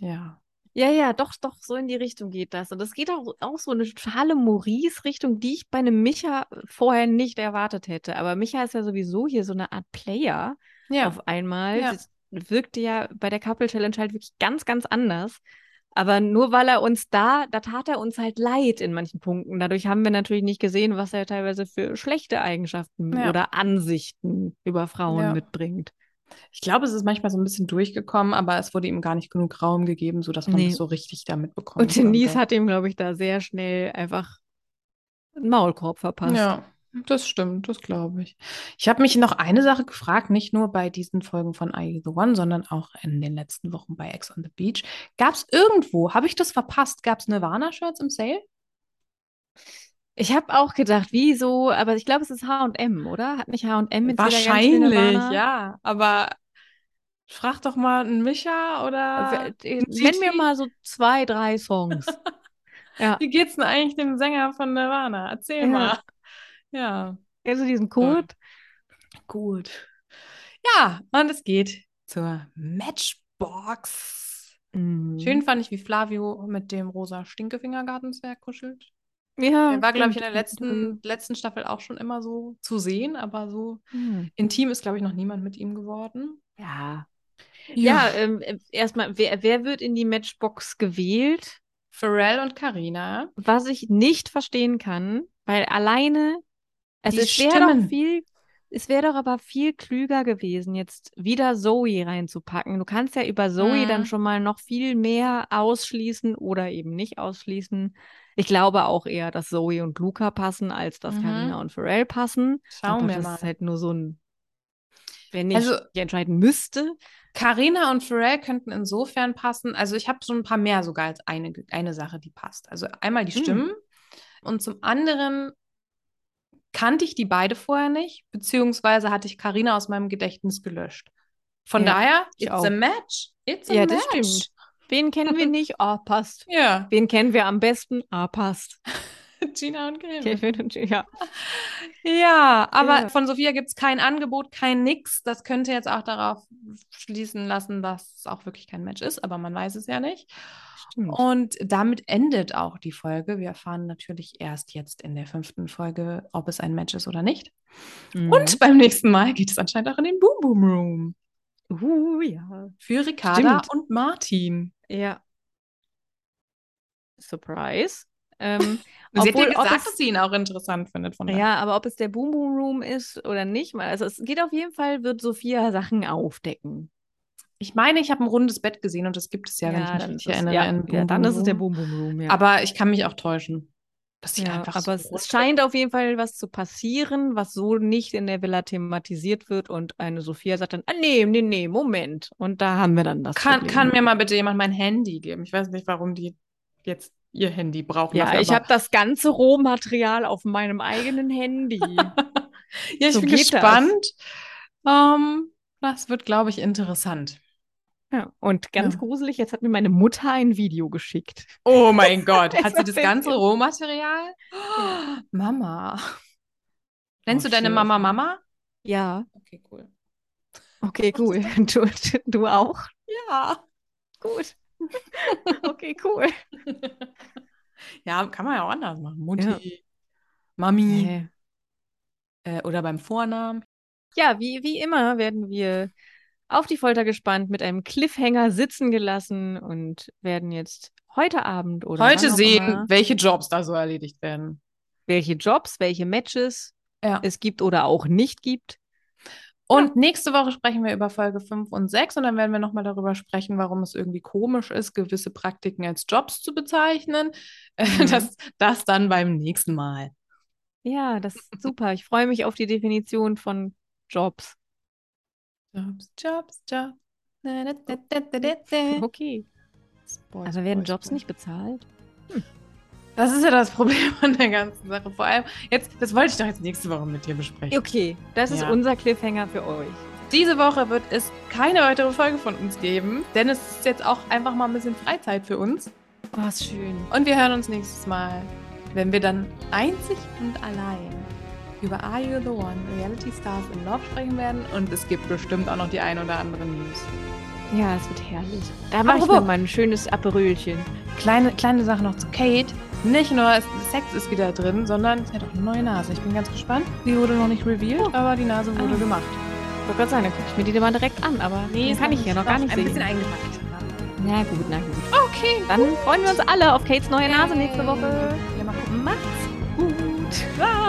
[0.00, 0.40] ja.
[0.72, 2.70] Ja, ja, doch, doch, so in die Richtung geht das.
[2.70, 7.06] Und das geht auch, auch so eine totale Maurice-Richtung, die ich bei einem Micha vorher
[7.06, 8.16] nicht erwartet hätte.
[8.16, 10.56] Aber Micha ist ja sowieso hier so eine Art Player
[10.88, 11.80] Ja, auf einmal.
[11.80, 11.92] Ja.
[11.92, 15.38] Das wirkte ja bei der Couple Challenge halt wirklich ganz, ganz anders.
[15.92, 19.58] Aber nur weil er uns da, da tat er uns halt leid in manchen Punkten.
[19.58, 23.28] Dadurch haben wir natürlich nicht gesehen, was er teilweise für schlechte Eigenschaften Ja.
[23.28, 25.90] oder Ansichten über Frauen mitbringt.
[26.52, 29.30] Ich glaube, es ist manchmal so ein bisschen durchgekommen, aber es wurde ihm gar nicht
[29.30, 30.68] genug Raum gegeben, sodass man Nee.
[30.68, 34.38] das so richtig da mitbekommen Und Denise hat ihm, glaube ich, da sehr schnell einfach
[35.34, 36.34] einen Maulkorb verpasst.
[36.36, 36.64] Ja,
[37.06, 38.36] das stimmt, das glaube ich.
[38.78, 42.10] Ich habe mich noch eine Sache gefragt, nicht nur bei diesen Folgen von You the
[42.10, 44.82] One, sondern auch in den letzten Wochen bei Ex on the Beach.
[45.16, 48.40] Gab es irgendwo, habe ich das verpasst, gab es Nirvana-Shirts im Sale?
[50.20, 53.38] Ich habe auch gedacht, wieso, aber ich glaube, es ist H&M, oder?
[53.38, 55.78] Hat nicht H&M mit Wahrscheinlich, ja.
[55.82, 56.28] Aber
[57.26, 62.06] frag doch mal einen Micha oder Nenn mir mal so zwei, drei Songs.
[62.98, 65.30] Ja, Wie geht's denn eigentlich dem Sänger von Nirvana?
[65.30, 65.68] Erzähl Ja.
[65.68, 65.98] mal.
[66.70, 67.16] Ja,
[67.46, 68.26] also diesen Code.
[69.26, 69.88] gut.
[70.76, 74.58] Ja, und es geht zur Matchbox.
[74.74, 75.18] Mhm.
[75.18, 78.92] Schön fand ich, wie Flavio mit dem rosa Stinkefingergartenzwerg kuschelt.
[79.36, 82.78] Ja, Der war, glaube ich, in der letzten, letzten Staffel auch schon immer so zu
[82.78, 84.30] sehen, aber so Mhm.
[84.36, 86.42] intim ist, glaube ich, noch niemand mit ihm geworden.
[86.58, 87.06] Ja.
[87.66, 91.60] Ja, ähm, äh, erstmal, wer, wer wird in die Matchbox gewählt?
[91.92, 93.30] Pharrell und Karina.
[93.36, 96.36] Was ich nicht verstehen kann, weil alleine,
[97.02, 98.24] also Die es wäre doch viel,
[98.70, 102.78] es wäre doch aber viel klüger gewesen, jetzt wieder Zoe reinzupacken.
[102.78, 103.86] Du kannst ja über Zoe Mhm.
[103.86, 107.96] dann schon mal noch viel mehr ausschließen oder eben nicht ausschließen.
[108.36, 111.22] Ich glaube auch eher, dass Zoe und Luca passen, als dass Mhm.
[111.22, 112.60] Carina und Pharrell passen.
[112.68, 113.34] Schauen wir das mal.
[113.34, 114.20] ist halt nur so ein,
[115.32, 116.92] wenn ich Also- entscheiden müsste.
[117.34, 119.74] Carina und Pharrell könnten insofern passen.
[119.76, 122.70] Also ich habe so ein paar mehr sogar als eine, eine Sache, die passt.
[122.70, 123.42] Also einmal die Hm.
[123.42, 123.72] Stimmen.
[124.42, 125.52] Und zum anderen
[126.72, 131.08] kannte ich die beide vorher nicht, beziehungsweise hatte ich Karina aus meinem Gedächtnis gelöscht.
[131.64, 132.64] Von Ja, daher, it's auch.
[132.64, 133.30] a match.
[133.44, 133.92] It's a Ja, match.
[133.94, 134.50] das stimmt.
[134.90, 135.80] Wen kennen wir nicht?
[135.80, 136.44] Ah, passt.
[136.48, 138.02] Ja, Wen kennen wir am besten?
[138.10, 138.80] Ah, passt.
[139.58, 140.60] Gina und Kevin.
[140.60, 141.06] Und ja.
[142.04, 143.08] Ja, aber Ja.
[143.08, 145.22] von Sophia gibt es kein Angebot, kein Nix.
[145.22, 146.42] Das könnte jetzt auch darauf
[146.90, 150.30] schließen lassen, dass es auch wirklich kein Match ist, aber man weiß es ja nicht.
[150.76, 151.10] Stimmt.
[151.18, 153.38] Und damit endet auch die Folge.
[153.38, 157.22] Wir erfahren natürlich erst jetzt in der fünften Folge, ob es ein Match ist oder
[157.22, 157.52] nicht.
[158.14, 158.32] Mhm.
[158.32, 161.14] Und beim nächsten Mal geht es anscheinend auch in den Boom Boom Room
[161.72, 162.68] Uh, ja.
[162.80, 163.70] für Ricarda Stimmt.
[163.70, 164.72] und Martin.
[164.90, 165.22] Ja.
[167.18, 168.04] Surprise.
[168.38, 168.80] Ähm,
[169.12, 171.16] Sie hat ja Obwohl, gesagt, es- dass sie ihn auch interessant findet.
[171.16, 174.40] Von ja, aber ob es der Boom Boom Room ist oder nicht, also es geht
[174.40, 176.90] auf jeden Fall, wird Sophia Sachen aufdecken.
[177.58, 179.92] Ich meine, ich habe ein rundes Bett gesehen und das gibt es ja, wenn ich
[179.92, 180.54] mich richtig erinnere.
[180.54, 181.54] ja, ja, dann ist es der.
[181.54, 182.30] Boom Boom Room, ja.
[182.30, 183.70] Aber ich kann mich auch täuschen.
[184.20, 187.54] Das sieht ja, einfach aber so es, scheint auf jeden Fall was zu passieren, was
[187.54, 191.40] so nicht in der Villa thematisiert wird und eine Sophia sagt dann, ah, nee, nee,
[191.40, 192.30] nee, Moment.
[192.36, 193.74] Und da haben wir dann das Kann, Problem.
[193.74, 195.42] kann mir mal bitte jemand mein Handy geben?
[195.44, 196.36] Ich weiß nicht, warum die
[196.84, 198.16] jetzt ihr Handy brauchen.
[198.16, 201.80] ja, dafür, ich habe das ganze Rohmaterial auf meinem eigenen Handy.
[201.96, 202.12] ja,
[202.98, 203.40] ich so bin das.
[203.40, 204.06] gespannt.
[204.86, 205.50] Ähm,
[205.80, 207.40] das wird, glaube ich, interessant.
[208.12, 208.98] Ja, und ganz Ja.
[208.98, 211.46] gruselig, jetzt hat mir meine Mutter ein Video geschickt.
[211.64, 214.34] Oh mein Gott, hat sie das ganze Rohmaterial?
[215.32, 215.98] Mama.
[217.26, 217.74] Nennst Oh, du deine schön.
[217.74, 218.38] Mama Mama?
[218.82, 219.88] Ja, Okay, cool.
[220.82, 221.40] okay, cool.
[221.66, 221.86] Du,
[222.26, 222.80] du auch?
[223.06, 223.64] Ja.
[224.20, 224.56] Gut.
[225.64, 226.26] okay, cool.
[228.04, 229.18] Ja, kann man ja auch anders machen.
[229.20, 229.84] Mutti,
[230.56, 231.28] Mami
[232.44, 233.64] äh, oder beim Vornamen.
[234.16, 235.90] Ja, wie, wie immer werden wir
[236.50, 242.04] auf die Folter gespannt, mit einem Cliffhanger sitzen gelassen und werden jetzt heute Abend oder
[242.04, 244.60] Heute sehen, welche Jobs da so erledigt werden.
[245.06, 246.72] welche Jobs, welche Matches
[247.02, 247.20] Ja.
[247.22, 248.76] es gibt oder auch nicht gibt.
[249.66, 252.82] Und nächste Woche sprechen wir über Folge 5 und 6 und dann werden wir nochmal
[252.82, 257.30] darüber sprechen, warum es irgendwie komisch ist, gewisse Praktiken als Jobs zu bezeichnen.
[257.76, 258.06] Äh, Mhm.
[258.10, 260.10] Das, das dann beim nächsten Mal.
[260.82, 261.92] Ja, das ist super.
[261.92, 263.74] Ich freue mich auf die Definition von
[264.08, 264.54] Jobs.
[265.72, 266.94] Jobs, Jobs, Jobs.
[269.02, 269.44] Okay.
[270.30, 271.12] Boys, Also werden Boys, Jobs Boys.
[271.12, 271.86] nicht bezahlt?
[273.16, 275.10] Das ist ja das Problem an der ganzen Sache.
[275.10, 277.78] Vor allem, jetzt, das wollte ich doch jetzt nächste Woche mit dir besprechen.
[277.78, 278.70] Okay, das ist Ja.
[278.70, 279.88] unser Cliffhanger für euch.
[280.32, 284.18] Diese Woche wird es keine weitere Folge von uns geben, denn es ist jetzt auch
[284.28, 285.90] einfach mal ein bisschen Freizeit für uns.
[286.36, 286.96] Oh, ist schön.
[287.12, 288.40] Und wir hören uns nächstes Mal,
[288.94, 291.12] wenn wir dann einzig und allein
[291.82, 294.62] über Are You the One Reality Stars in Love sprechen werden.
[294.76, 297.04] Und es gibt bestimmt auch noch die ein oder andere News.
[297.76, 298.62] Ja, es wird herrlich.
[298.90, 300.76] Da mache ich mir mal ein schönes Aperölchen.
[301.18, 302.66] Kleine, kleine Sache noch zu Kate.
[303.04, 306.12] Nicht nur ist- Sex ist wieder drin, sondern sie hat auch eine neue Nase.
[306.12, 306.84] Ich bin ganz gespannt.
[307.04, 308.10] Die wurde noch nicht revealed, Oh.
[308.12, 308.98] aber die Nase wurde Ah.
[308.98, 309.22] gemacht.
[309.30, 312.12] Ich wollte gerade sagen, dann gucke ich mir die mal direkt an, aber nee, kann
[312.12, 312.84] ich ja noch gar nicht ein sehen.
[312.84, 313.60] bisschen eingepackt.
[314.26, 314.86] Na gut, na gut.
[315.28, 318.34] Okay, Dann freuen wir uns alle auf Kates neue Nase nächste Woche.
[318.58, 318.64] Ja.
[319.02, 319.18] Macht's
[319.76, 320.32] gut.
[320.58, 320.79] Ciao.